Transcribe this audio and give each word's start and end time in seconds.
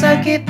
lagi-lagi 0.00 0.49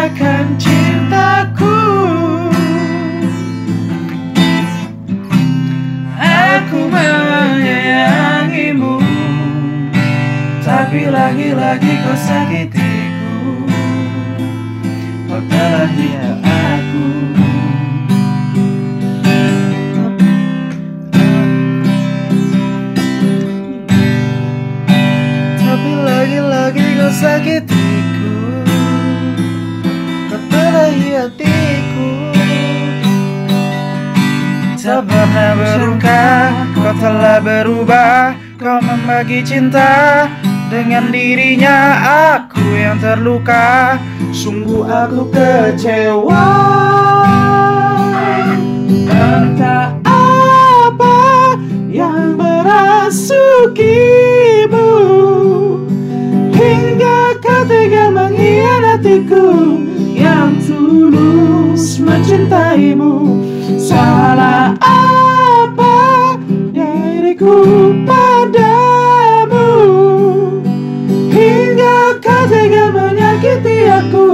sia-siakan 0.00 0.56
cintaku. 0.56 1.76
Aku 6.16 6.88
menyayangimu. 6.88 8.96
Tapi 10.64 11.04
lagi-lagi 11.04 11.92
kau 12.00 12.16
sakitiku. 12.16 13.60
Kau 15.28 15.36
telah 15.52 15.92
aku. 16.48 17.04
Tapi 25.60 25.92
lagi-lagi 25.92 26.88
kau 26.96 27.12
sakitiku 27.12 27.69
Berungkap 35.50 36.70
Kau 36.78 36.94
telah 36.96 37.42
berubah. 37.42 38.38
Kau 38.60 38.78
membagi 38.78 39.42
cinta 39.42 40.28
Dengan 40.70 41.10
dirinya. 41.10 41.98
Aku 42.38 42.62
yang 42.78 43.02
terluka. 43.02 43.98
Sungguh 44.30 44.86
aku 44.86 45.26
kecewa. 45.34 46.46
Entah 49.10 49.98
apa 50.06 51.58
yang 51.90 52.38
merasukimu. 52.38 53.68
Hingga 56.54 57.42
kau 57.42 57.66
Yang 60.14 60.70
tulus 60.70 61.98
mencintaimu. 61.98 63.42
Salah 63.80 64.78
diriku 67.40 67.96
padamu. 68.04 69.72
Hingga 71.32 72.20
kau 72.20 72.44
tega 72.52 72.92
menyakiti 72.92 73.88
aku. 73.88 74.28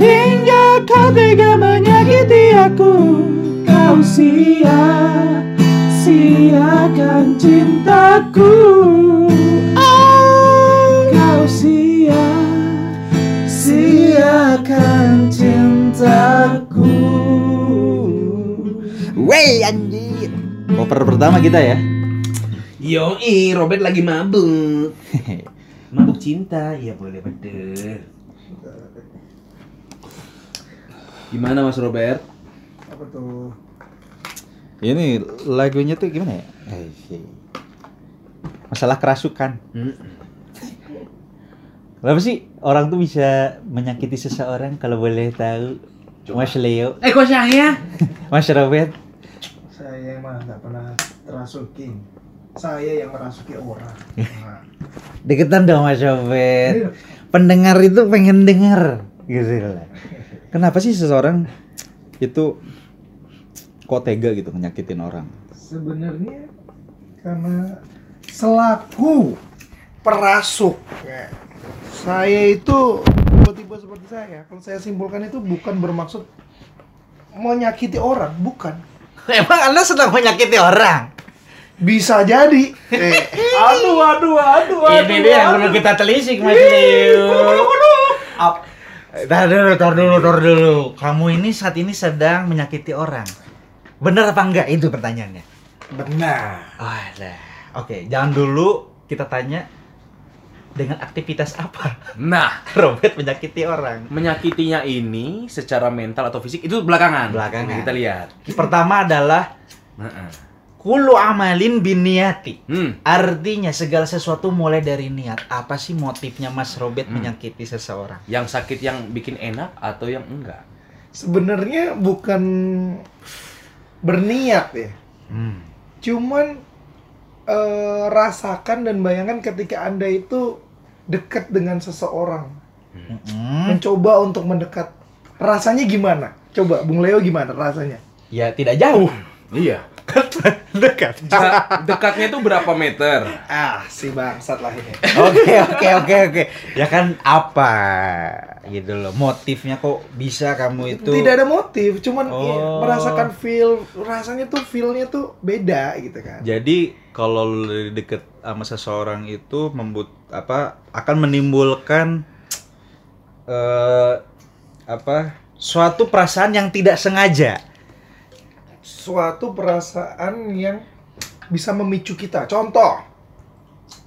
Hingga 0.00 0.80
kau 0.88 1.12
tega 1.12 1.60
menyakiti 1.60 2.56
aku 2.56 3.20
Kau 3.68 4.00
sia-siakan 4.00 4.96
cintaku 7.36 8.56
Oh, 9.76 11.12
Kau 11.12 11.44
sia-siakan 11.44 12.08
cintaku 15.28 16.88
Wey 19.12 19.60
anjir. 19.60 20.32
Cover 20.72 21.04
pertama 21.04 21.36
kita 21.44 21.60
ya. 21.60 21.95
Yoi, 22.86 23.50
Robert 23.50 23.82
lagi 23.82 23.98
mabuk. 23.98 24.94
mabuk 25.94 26.22
cinta, 26.22 26.70
ya 26.78 26.94
boleh 26.94 27.18
bener. 27.18 28.06
Gimana 31.34 31.66
Mas 31.66 31.82
Robert? 31.82 32.22
Apa 32.86 33.02
tuh? 33.10 33.50
Ini 34.78 35.18
lagunya 35.50 35.98
tuh 35.98 36.14
gimana 36.14 36.38
ya? 36.38 36.44
Eh, 36.70 36.86
sih. 37.10 37.26
Masalah 38.70 39.02
kerasukan. 39.02 39.58
Hmm. 39.74 39.98
Kenapa 41.98 42.20
sih 42.22 42.46
orang 42.62 42.86
tuh 42.86 43.02
bisa 43.02 43.58
menyakiti 43.66 44.14
seseorang 44.14 44.78
kalau 44.78 45.02
boleh 45.02 45.34
tahu? 45.34 45.82
Mas 46.26 46.54
Leo, 46.58 46.98
Eh 47.02 47.14
kok 47.14 47.26
saya? 47.26 47.78
Mas 48.34 48.46
Robert. 48.50 48.90
Saya 49.70 50.18
mah 50.22 50.38
nggak 50.42 50.58
pernah 50.58 50.90
terasuki. 51.22 52.15
Saya 52.56 53.04
yang 53.04 53.12
merasuki 53.12 53.52
orang. 53.56 53.92
Nah, 54.16 54.64
Deketan 55.28 55.68
dong 55.68 55.84
Mas 55.84 56.00
Robert. 56.00 56.96
Pendengar 57.28 57.76
itu 57.84 58.00
pengen 58.08 58.48
denger 58.48 59.04
gitu 59.28 59.60
lah. 59.60 59.86
Kenapa 60.48 60.80
sih 60.80 60.96
seseorang 60.96 61.44
itu 62.22 62.56
kok 63.84 64.02
tega 64.08 64.32
gitu 64.32 64.54
nyakitin 64.54 65.04
orang? 65.04 65.26
Sebenarnya 65.52 66.48
karena 67.20 67.82
selaku 68.30 69.34
perasuk 70.06 70.78
ya, 71.02 71.26
saya 71.90 72.54
itu 72.54 73.02
tipe-tipe 73.02 73.74
seperti 73.74 74.06
saya 74.06 74.46
kalau 74.46 74.62
saya 74.62 74.78
simpulkan 74.78 75.26
itu 75.26 75.42
bukan 75.42 75.74
bermaksud 75.82 76.22
menyakiti 77.34 77.98
orang 77.98 78.30
bukan 78.38 78.78
Emang 79.26 79.58
Anda 79.58 79.82
sedang 79.82 80.14
menyakiti 80.14 80.54
orang? 80.54 81.10
Bisa 81.76 82.24
jadi 82.24 82.72
eh, 82.88 83.22
aduh 83.60 84.00
aduh 84.00 84.36
aduh 84.40 84.80
aduh 84.80 85.12
Ini 85.12 85.16
dia 85.20 85.36
yang 85.44 85.60
perlu 85.60 85.68
kita 85.76 85.92
telisik 85.92 86.40
Mas 86.40 86.56
Tar 89.16 89.48
dulu, 89.48 89.72
tar 89.80 89.96
dulu, 89.96 90.16
tar 90.20 90.38
dulu. 90.44 90.76
Kamu 90.92 91.32
ini 91.32 91.48
saat 91.48 91.72
ini 91.80 91.96
sedang 91.96 92.52
menyakiti 92.52 92.92
orang. 92.92 93.24
Bener 93.96 94.28
apa 94.28 94.44
enggak 94.44 94.68
itu 94.68 94.92
pertanyaannya? 94.92 95.40
benar 95.86 96.66
Oh, 96.76 97.04
lah. 97.16 97.38
Oke, 97.80 98.04
jangan 98.10 98.34
dulu 98.34 98.90
kita 99.06 99.24
tanya 99.24 99.64
dengan 100.76 101.00
aktivitas 101.00 101.56
apa 101.56 101.96
Nah, 102.20 102.60
Robert 102.76 103.16
menyakiti 103.16 103.64
orang. 103.64 104.04
menyakitinya 104.12 104.84
ini 104.84 105.48
secara 105.48 105.88
mental 105.88 106.28
atau 106.28 106.44
fisik 106.44 106.68
itu 106.68 106.84
belakangan. 106.84 107.32
Belakangan. 107.32 107.76
Kita 107.80 107.92
lihat. 107.96 108.26
Pertama 108.52 109.08
adalah 109.08 109.56
Heeh. 109.96 110.28
Kulu 110.86 111.18
amalin 111.18 111.82
binniati. 111.82 112.62
Hmm. 112.70 113.02
Artinya 113.02 113.74
segala 113.74 114.06
sesuatu 114.06 114.54
mulai 114.54 114.78
dari 114.78 115.10
niat. 115.10 115.50
Apa 115.50 115.74
sih 115.74 115.98
motifnya 115.98 116.46
Mas 116.48 116.78
Robert 116.78 117.10
Hmm. 117.10 117.18
menyakiti 117.18 117.66
seseorang? 117.66 118.22
Yang 118.30 118.54
sakit 118.54 118.78
yang 118.78 119.10
bikin 119.10 119.34
enak 119.34 119.74
atau 119.76 120.06
yang 120.06 120.22
enggak? 120.30 120.62
sebenarnya 121.10 121.96
bukan 121.96 122.42
berniat 123.98 124.68
ya 124.76 124.90
Hmm. 125.26 125.58
cuman 125.98 126.60
eh, 127.46 128.04
rasakan 128.12 128.84
dan 128.84 129.00
bayangkan 129.00 129.40
ketika 129.40 129.82
anda 129.82 130.04
itu 130.04 130.60
dekat 131.06 131.48
dengan 131.48 131.80
seseorang 131.80 132.46
Mm-mm. 132.92 133.70
mencoba 133.70 134.18
untuk 134.20 134.44
mendekat 134.44 134.90
rasanya 135.38 135.82
gimana 135.82 136.36
coba 136.52 136.82
bung 136.82 137.00
leo 137.00 137.16
gimana 137.18 137.50
rasanya 137.50 137.96
Ya 138.26 138.50
tidak 138.50 138.76
jauh. 138.76 139.06
Iya. 139.54 139.86
Dekat. 140.76 141.18
Dekatnya 141.88 142.30
itu 142.30 142.38
berapa 142.38 142.70
meter? 142.76 143.26
Ah, 143.48 143.82
si 143.88 144.12
bangsat 144.12 144.60
lah 144.60 144.70
ini. 144.70 144.92
Oke 145.18 145.54
oke 145.56 145.88
oke 146.04 146.16
oke. 146.30 146.42
Ya 146.76 146.86
kan 146.86 147.16
apa 147.24 147.74
gitu 148.68 148.92
loh. 148.94 149.10
Motifnya 149.16 149.78
kok 149.78 150.04
bisa 150.14 150.54
kamu 150.54 150.98
itu 150.98 151.10
Tidak 151.10 151.32
ada 151.32 151.46
motif, 151.46 152.02
cuman 152.02 152.26
ya, 152.28 152.36
Oh. 152.36 152.82
merasakan 152.82 153.30
feel, 153.32 153.82
rasanya 153.96 154.46
tuh 154.46 154.62
feel-nya 154.62 155.06
tuh 155.08 155.34
beda 155.40 155.96
gitu 156.02 156.18
kan. 156.20 156.42
Jadi 156.42 156.94
kalau 157.10 157.48
lu 157.48 157.90
deket 157.90 158.22
sama 158.42 158.62
seseorang 158.62 159.24
itu 159.26 159.72
membut 159.72 160.10
apa 160.28 160.76
akan 160.92 161.26
menimbulkan 161.26 162.22
eh 163.46 164.14
apa 164.86 165.34
suatu 165.56 166.10
perasaan 166.10 166.54
yang 166.54 166.68
tidak 166.70 166.98
sengaja. 167.00 167.62
Suatu 168.86 169.50
perasaan 169.50 170.54
yang 170.54 170.78
bisa 171.50 171.74
memicu 171.74 172.14
kita. 172.14 172.46
Contoh, 172.46 173.02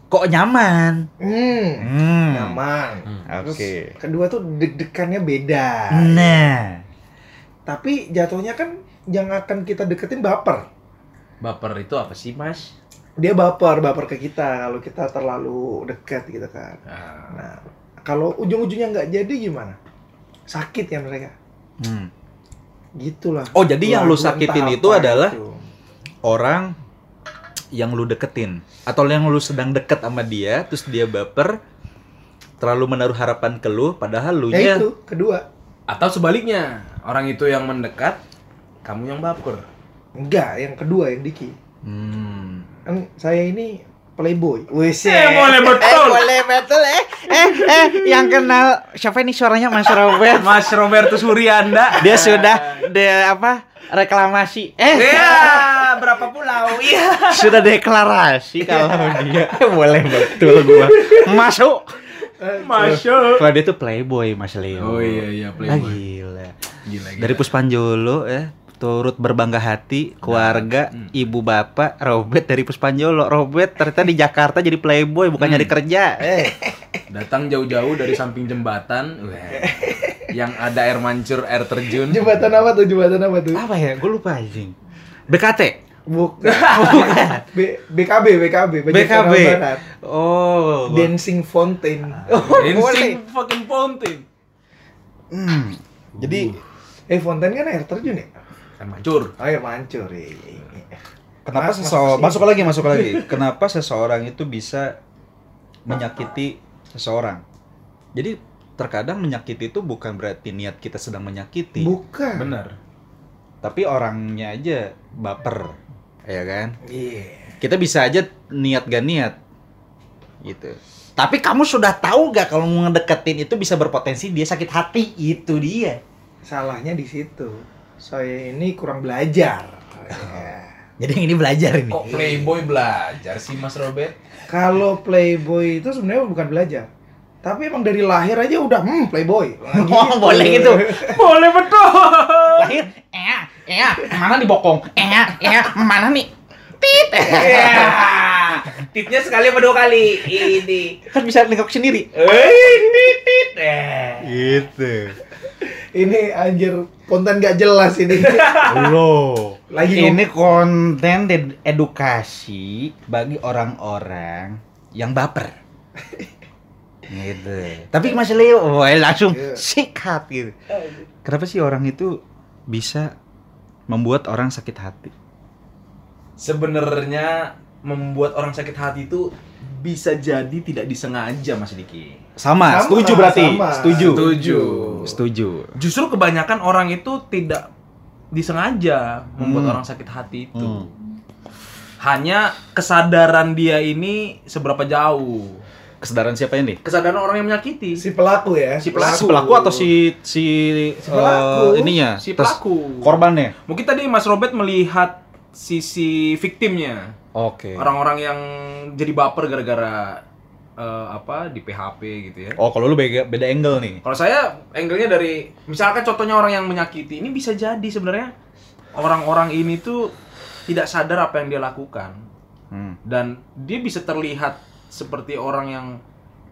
Kok 0.09 0.25
nyaman? 0.25 1.05
hmm, 1.21 1.67
Hmm. 1.85 2.29
nyaman. 2.33 2.91
Terus 3.27 3.53
Oke. 3.53 3.73
kedua 3.99 4.25
tuh 4.25 4.41
deg-degannya 4.57 5.21
beda. 5.21 5.93
Nah. 6.01 6.81
Tapi 7.61 8.09
jatuhnya 8.09 8.57
kan 8.57 8.79
yang 9.05 9.29
akan 9.29 9.67
kita 9.67 9.85
deketin 9.85 10.25
baper. 10.25 10.65
Baper 11.37 11.77
itu 11.77 11.93
apa 11.93 12.17
sih, 12.17 12.33
Mas? 12.33 12.73
Dia 13.13 13.37
baper, 13.37 13.83
baper 13.83 14.09
ke 14.09 14.17
kita 14.17 14.65
kalau 14.65 14.79
kita 14.81 15.11
terlalu 15.13 15.85
dekat 15.85 16.25
gitu 16.25 16.47
kan. 16.49 16.79
Nah, 16.87 17.29
Nah, 17.35 17.53
kalau 18.01 18.33
ujung-ujungnya 18.33 18.89
nggak 18.89 19.09
jadi 19.13 19.33
gimana? 19.37 19.77
Sakit 20.49 20.89
ya 20.89 21.03
mereka. 21.05 21.29
Hmm. 21.85 22.09
Gitulah. 22.97 23.45
Oh, 23.53 23.65
jadi 23.65 23.99
yang 23.99 24.09
lu 24.09 24.17
sakitin 24.17 24.73
itu 24.73 24.87
apa 24.89 24.97
adalah 25.01 25.31
itu. 25.33 25.53
orang 26.25 26.73
yang 27.69 27.93
lu 27.93 28.09
deketin 28.09 28.65
atau 28.81 29.05
yang 29.05 29.29
lu 29.29 29.37
sedang 29.37 29.69
deket 29.69 30.01
sama 30.01 30.25
dia 30.25 30.65
terus 30.65 30.89
dia 30.89 31.05
baper 31.05 31.61
terlalu 32.57 32.97
menaruh 32.97 33.13
harapan 33.13 33.61
ke 33.61 33.69
lu 33.69 33.93
padahal 33.93 34.35
lu 34.35 34.49
Ya 34.49 34.75
nya 34.75 34.75
itu, 34.81 34.97
kedua. 35.05 35.53
Atau 35.89 36.09
sebaliknya, 36.09 36.85
orang 37.01 37.25
itu 37.33 37.49
yang 37.49 37.65
mendekat, 37.65 38.21
kamu 38.85 39.17
yang 39.17 39.19
baper. 39.25 39.65
Enggak, 40.13 40.61
yang 40.61 40.73
kedua 40.77 41.09
yang 41.09 41.21
Diki. 41.25 41.49
hmm. 41.81 42.49
Kan 42.85 42.95
saya 43.17 43.41
ini 43.49 43.81
playboy. 44.19 44.67
Wes. 44.69 44.99
Eh, 45.01 45.31
boleh 45.31 45.63
betul. 45.63 46.05
boleh 46.11 46.39
betul 46.43 46.81
eh 46.83 47.03
eh 47.25 47.47
eh 47.63 47.85
yang 48.05 48.27
kenal 48.27 48.83
siapa 48.91 49.23
ini 49.23 49.31
suaranya 49.31 49.71
Mas 49.71 49.87
Robert 49.87 50.43
Mas 50.43 50.67
Robertus 50.69 51.23
Suryanda. 51.23 52.03
dia 52.03 52.19
sudah 52.19 52.55
dia 52.87 53.31
apa 53.31 53.63
reklamasi 53.89 54.75
eh 54.75 54.95
Iya, 54.99 55.31
berapa 55.97 56.29
pulau? 56.29 56.77
Iya. 56.77 57.31
sudah 57.31 57.57
deklarasi 57.59 58.67
kalau 58.67 58.91
dia 59.23 59.47
boleh 59.71 60.03
betul 60.03 60.61
gua 60.61 60.91
masuk 61.31 61.87
Masuk. 62.63 63.35
kalau 63.35 63.51
dia 63.51 63.63
tuh 63.63 63.75
playboy 63.75 64.31
Mas 64.31 64.53
Leo 64.53 64.83
Oh 64.85 64.99
iya 64.99 65.27
iya 65.27 65.47
Ah, 65.47 65.55
playboy. 65.55 65.91
gila 65.91 66.47
Gila, 66.85 67.09
gila. 67.09 67.19
dari 67.19 67.33
Puspanjolo 67.33 68.17
ya 68.25 68.51
turut 68.79 69.13
berbangga 69.13 69.59
hati 69.59 70.15
keluarga 70.17 70.87
Hmm. 70.87 71.11
ibu 71.11 71.39
bapak 71.39 71.99
Robert 71.99 72.45
dari 72.45 72.63
Puspanjolo 72.63 73.27
Robert 73.27 73.75
ternyata 73.75 74.01
di 74.01 74.15
Jakarta 74.15 74.57
jadi 74.59 74.75
playboy 74.75 75.27
bukan 75.27 75.45
Hmm. 75.45 75.53
nyari 75.53 75.67
kerja 75.67 76.15
eh 76.15 76.47
datang 77.11 77.45
jauh-jauh 77.45 77.93
dari 77.93 78.13
samping 78.13 78.45
jembatan. 78.45 79.27
Weh. 79.27 79.67
yang 80.29 80.53
ada 80.55 80.85
air 80.85 80.95
mancur, 80.95 81.41
air 81.43 81.65
terjun. 81.65 82.09
Jembatan 82.09 82.53
apa 82.53 82.71
tuh? 82.71 82.85
Jembatan 82.85 83.17
apa 83.19 83.37
tuh? 83.41 83.53
apa 83.53 83.75
ya 83.75 83.91
gue 83.93 84.09
lupa 84.09 84.33
anjing 84.33 84.71
BKT 85.25 85.61
Bukan. 86.09 86.41
B- 87.55 87.77
BKB, 87.85 88.25
BKB, 88.39 88.73
BKB 88.87 89.33
oh 90.01 90.89
Dancing 90.91 91.43
Fountain. 91.43 92.09
Oh, 92.27 92.41
boleh. 92.41 92.73
Dancing 92.73 93.27
fucking 93.27 93.63
fountain. 93.65 94.17
Hmm. 95.27 95.75
jadi 96.15 96.55
Eh, 97.05 97.17
Fountain 97.17 97.49
kan 97.51 97.65
air 97.65 97.83
terjun 97.83 98.15
ya? 98.15 98.25
Air 98.79 98.87
mancur. 98.87 99.21
Air 99.35 99.59
mancur. 99.59 100.07
iya. 100.09 100.97
kenapa 101.43 101.69
Mas- 101.69 101.79
seseorang 101.79 102.17
mas- 102.17 102.25
masuk 102.29 102.43
lagi 102.45 102.61
masuk 102.61 102.85
lagi 102.85 103.09
kenapa 103.31 103.65
seseorang 103.65 104.21
itu 104.23 104.43
bisa 104.43 105.01
menyakiti 105.81 106.61
seseorang 106.87 107.41
jadi 108.11 108.37
terkadang 108.73 109.17
menyakiti 109.17 109.67
itu 109.67 109.81
bukan 109.81 110.13
berarti 110.13 110.49
niat 110.49 110.77
kita 110.77 110.95
sedang 110.95 111.21
menyakiti 111.21 111.81
Bukan. 111.81 112.37
Bener. 112.37 112.77
tapi 113.59 113.83
orangnya 113.83 114.53
aja 114.53 114.93
baper 115.11 115.73
ya 116.23 116.43
kan 116.43 116.67
Iya. 116.85 117.57
kita 117.57 117.75
bisa 117.75 118.05
aja 118.05 118.23
niat 118.47 118.85
gak 118.85 119.03
niat 119.03 119.33
gitu 120.41 120.71
tapi 121.11 121.37
kamu 121.39 121.65
sudah 121.65 121.91
tahu 121.91 122.29
gak 122.29 122.47
kalau 122.47 122.63
mau 122.63 122.85
ngedeketin 122.85 123.41
itu 123.41 123.53
bisa 123.53 123.73
berpotensi 123.73 124.29
dia 124.29 124.45
sakit 124.45 124.69
hati 124.69 125.03
itu 125.17 125.57
dia 125.57 125.99
Salahnya 126.39 126.93
di 126.93 127.03
situ. 127.03 127.51
Saya 127.99 128.55
ini 128.55 128.73
kurang 128.73 129.03
belajar. 129.03 129.75
Ya. 130.09 130.63
jadi 130.97 131.11
yang 131.13 131.25
ini 131.27 131.35
belajar 131.35 131.71
ini 131.77 131.87
Kok 131.87 132.09
playboy 132.09 132.65
belajar 132.65 133.37
sih 133.37 133.53
Mas 133.53 133.75
Robert? 133.75 134.15
Kalau 134.47 134.97
playboy 134.97 135.77
itu 135.77 135.91
sebenarnya 135.91 136.25
bukan 136.25 136.47
belajar. 136.47 136.85
Tapi 137.39 137.69
emang 137.69 137.83
dari 137.83 138.01
lahir 138.01 138.35
aja 138.35 138.57
udah 138.57 138.81
hmm 138.81 139.07
playboy. 139.07 139.53
Nah, 139.55 139.85
Oh, 139.85 140.17
boleh 140.17 140.47
gitu. 140.49 140.73
Boleh 141.13 141.49
betul. 141.53 141.87
lahir 142.59 142.83
eh 143.09 143.41
eh 143.69 143.91
mana 144.11 144.35
dibokong 144.35 144.81
eh 144.91 145.07
eh 145.39 145.61
mana 145.77 146.09
nih 146.09 146.27
tit 146.79 147.09
Ya. 147.29 147.75
Titnya 148.89 149.19
sekali 149.21 149.47
apa 149.47 149.59
dua 149.59 149.75
kali? 149.77 150.19
Ini. 150.25 151.05
kan 151.05 151.21
bisa 151.21 151.43
nengok 151.43 151.69
sendiri 151.69 152.09
Eh, 152.09 152.27
tit 152.89 153.17
tit. 153.21 153.49
Eh. 153.55 154.11
gitu 154.25 154.93
Ini 155.89 156.31
anjir 156.31 156.73
konten 157.03 157.37
gak 157.37 157.55
jelas 157.55 157.97
ini. 157.97 158.21
lo 158.93 159.57
Lagi 159.67 160.01
ini 160.03 160.25
konten 160.25 161.27
ed- 161.27 161.57
edukasi 161.61 162.89
bagi 163.05 163.37
orang-orang 163.37 164.57
yang 164.89 165.11
baper 165.11 165.49
gitu 167.01 167.89
tapi 167.89 168.13
Mas 168.13 168.29
Leo 168.29 168.81
langsung 168.81 169.33
Iya. 169.33 169.53
sikat 169.53 170.29
gitu 170.29 170.51
kenapa 171.21 171.45
sih 171.45 171.57
orang 171.57 171.85
itu 171.85 172.21
bisa 172.63 173.17
membuat 173.85 174.25
orang 174.25 174.49
sakit 174.49 174.75
hati 174.75 175.11
Sebenarnya 176.33 177.59
membuat 177.81 178.31
orang 178.33 178.53
sakit 178.53 178.71
hati 178.71 179.01
itu 179.05 179.27
bisa 179.79 180.15
jadi 180.15 180.53
tidak 180.55 180.85
disengaja 180.85 181.55
Mas 181.55 181.71
Diki. 181.71 182.15
Sama, 182.39 182.71
Sama, 182.71 182.81
setuju 182.81 183.11
berarti 183.13 183.43
sama. 183.51 183.67
setuju 183.73 184.07
Setuju. 184.09 184.59
setuju 185.03 185.49
Justru 185.75 186.07
kebanyakan 186.07 186.59
orang 186.59 186.87
itu 186.87 187.19
tidak 187.27 187.67
disengaja 188.29 189.27
membuat 189.35 189.63
Hmm. 189.65 189.71
orang 189.73 189.83
sakit 189.83 190.07
hati 190.07 190.39
itu. 190.47 190.55
Hmm. 190.61 190.87
Hanya 191.99 192.39
kesadaran 192.71 193.51
dia 193.53 193.77
ini 193.77 194.39
seberapa 194.45 194.81
jauh. 194.81 195.59
kesadaran 195.99 196.31
siapa 196.31 196.55
ini 196.55 196.79
Kesadaran 196.79 197.19
orang 197.19 197.35
yang 197.37 197.47
menyakiti. 197.49 197.91
si 197.93 198.15
pelaku 198.15 198.55
ya. 198.55 198.79
Si 198.79 198.87
si 198.87 198.89
pelaku. 198.89 199.27
pelaku 199.27 199.51
atau 199.53 199.67
si 199.69 199.89
si, 200.21 200.45
Si 200.95 201.09
pelaku. 201.11 201.75
eh, 201.75 201.83
ininya 201.83 202.15
Si 202.15 202.31
pelaku. 202.31 203.03
korbannya 203.03 203.51
Mungkin 203.67 203.83
tadi 203.83 204.07
Mas 204.07 204.23
Robert 204.23 204.53
melihat 204.53 205.19
sisi 205.51 206.37
victimnya. 206.37 207.11
oke 207.29 207.75
Orang-orang 207.75 208.17
yang 208.17 208.39
jadi 208.95 209.11
baper 209.11 209.51
gara-gara 209.51 210.23
eh, 210.79 211.07
apa 211.11 211.51
di 211.51 211.59
PHP 211.59 212.01
gitu 212.31 212.39
ya. 212.47 212.51
oh 212.55 212.71
kalau 212.71 212.87
lu 212.87 212.95
beda 212.95 213.27
beda 213.27 213.45
angle 213.45 213.83
nih 213.83 213.95
Kalau 213.99 214.15
saya 214.15 214.63
angle-nya 214.71 215.11
dari 215.11 215.51
misalkan 215.67 216.07
contohnya 216.07 216.39
orang 216.39 216.55
yang 216.55 216.65
menyakiti, 216.65 217.19
ini 217.19 217.29
bisa 217.29 217.51
jadi 217.51 217.83
sebenarnya 217.83 218.31
orang-orang 218.95 219.51
ini 219.51 219.75
tuh 219.77 220.07
tidak 220.63 220.87
sadar 220.87 221.27
apa 221.27 221.43
yang 221.43 221.51
dia 221.51 221.61
lakukan 221.61 222.31
Hmm. 222.69 223.01
dan 223.01 223.41
dia 223.57 223.81
bisa 223.81 224.05
terlihat 224.05 224.61
seperti 224.93 225.33
orang 225.33 225.73
yang 225.73 225.87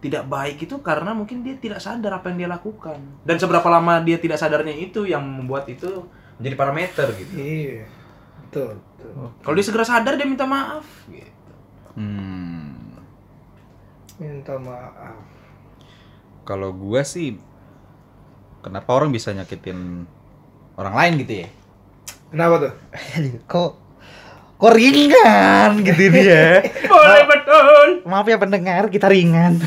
tidak 0.02 0.26
baik 0.26 0.66
itu 0.66 0.82
karena 0.82 1.14
mungkin 1.14 1.46
dia 1.46 1.54
tidak 1.62 1.78
sadar 1.78 2.18
apa 2.18 2.34
yang 2.34 2.38
dia 2.42 2.50
lakukan 2.50 2.98
dan 3.22 3.38
seberapa 3.38 3.70
lama 3.70 4.02
dia 4.02 4.18
tidak 4.18 4.42
sadarnya 4.42 4.74
itu 4.74 5.06
yang 5.06 5.22
membuat 5.22 5.70
itu 5.70 6.10
menjadi 6.42 6.56
parameter 6.58 7.08
gitu. 7.22 7.34
Iya. 7.38 7.86
Betul, 8.50 8.82
betul. 8.82 9.30
Kalau 9.46 9.56
dia 9.58 9.66
segera 9.66 9.86
sadar 9.86 10.14
dia 10.18 10.26
minta 10.26 10.50
maaf. 10.50 10.86
Gitu. 11.06 11.54
Hmm. 11.94 12.47
Minta 14.18 14.58
maaf. 14.58 15.14
Kalau 16.42 16.74
gua 16.74 17.06
sih 17.06 17.38
kenapa 18.66 18.98
orang 18.98 19.14
bisa 19.14 19.30
nyakitin 19.30 20.10
orang 20.74 20.94
lain 20.98 21.14
gitu 21.22 21.46
ya? 21.46 21.50
Kenapa 22.34 22.56
tuh? 22.66 22.74
kok 23.52 23.78
kok 24.58 24.74
ringan 24.74 25.86
gitu 25.86 26.04
dia. 26.10 26.66
Boleh 26.90 27.24
betul. 27.30 27.88
Maaf 28.10 28.26
ya 28.26 28.42
pendengar, 28.42 28.90
kita 28.90 29.06
ringan. 29.06 29.62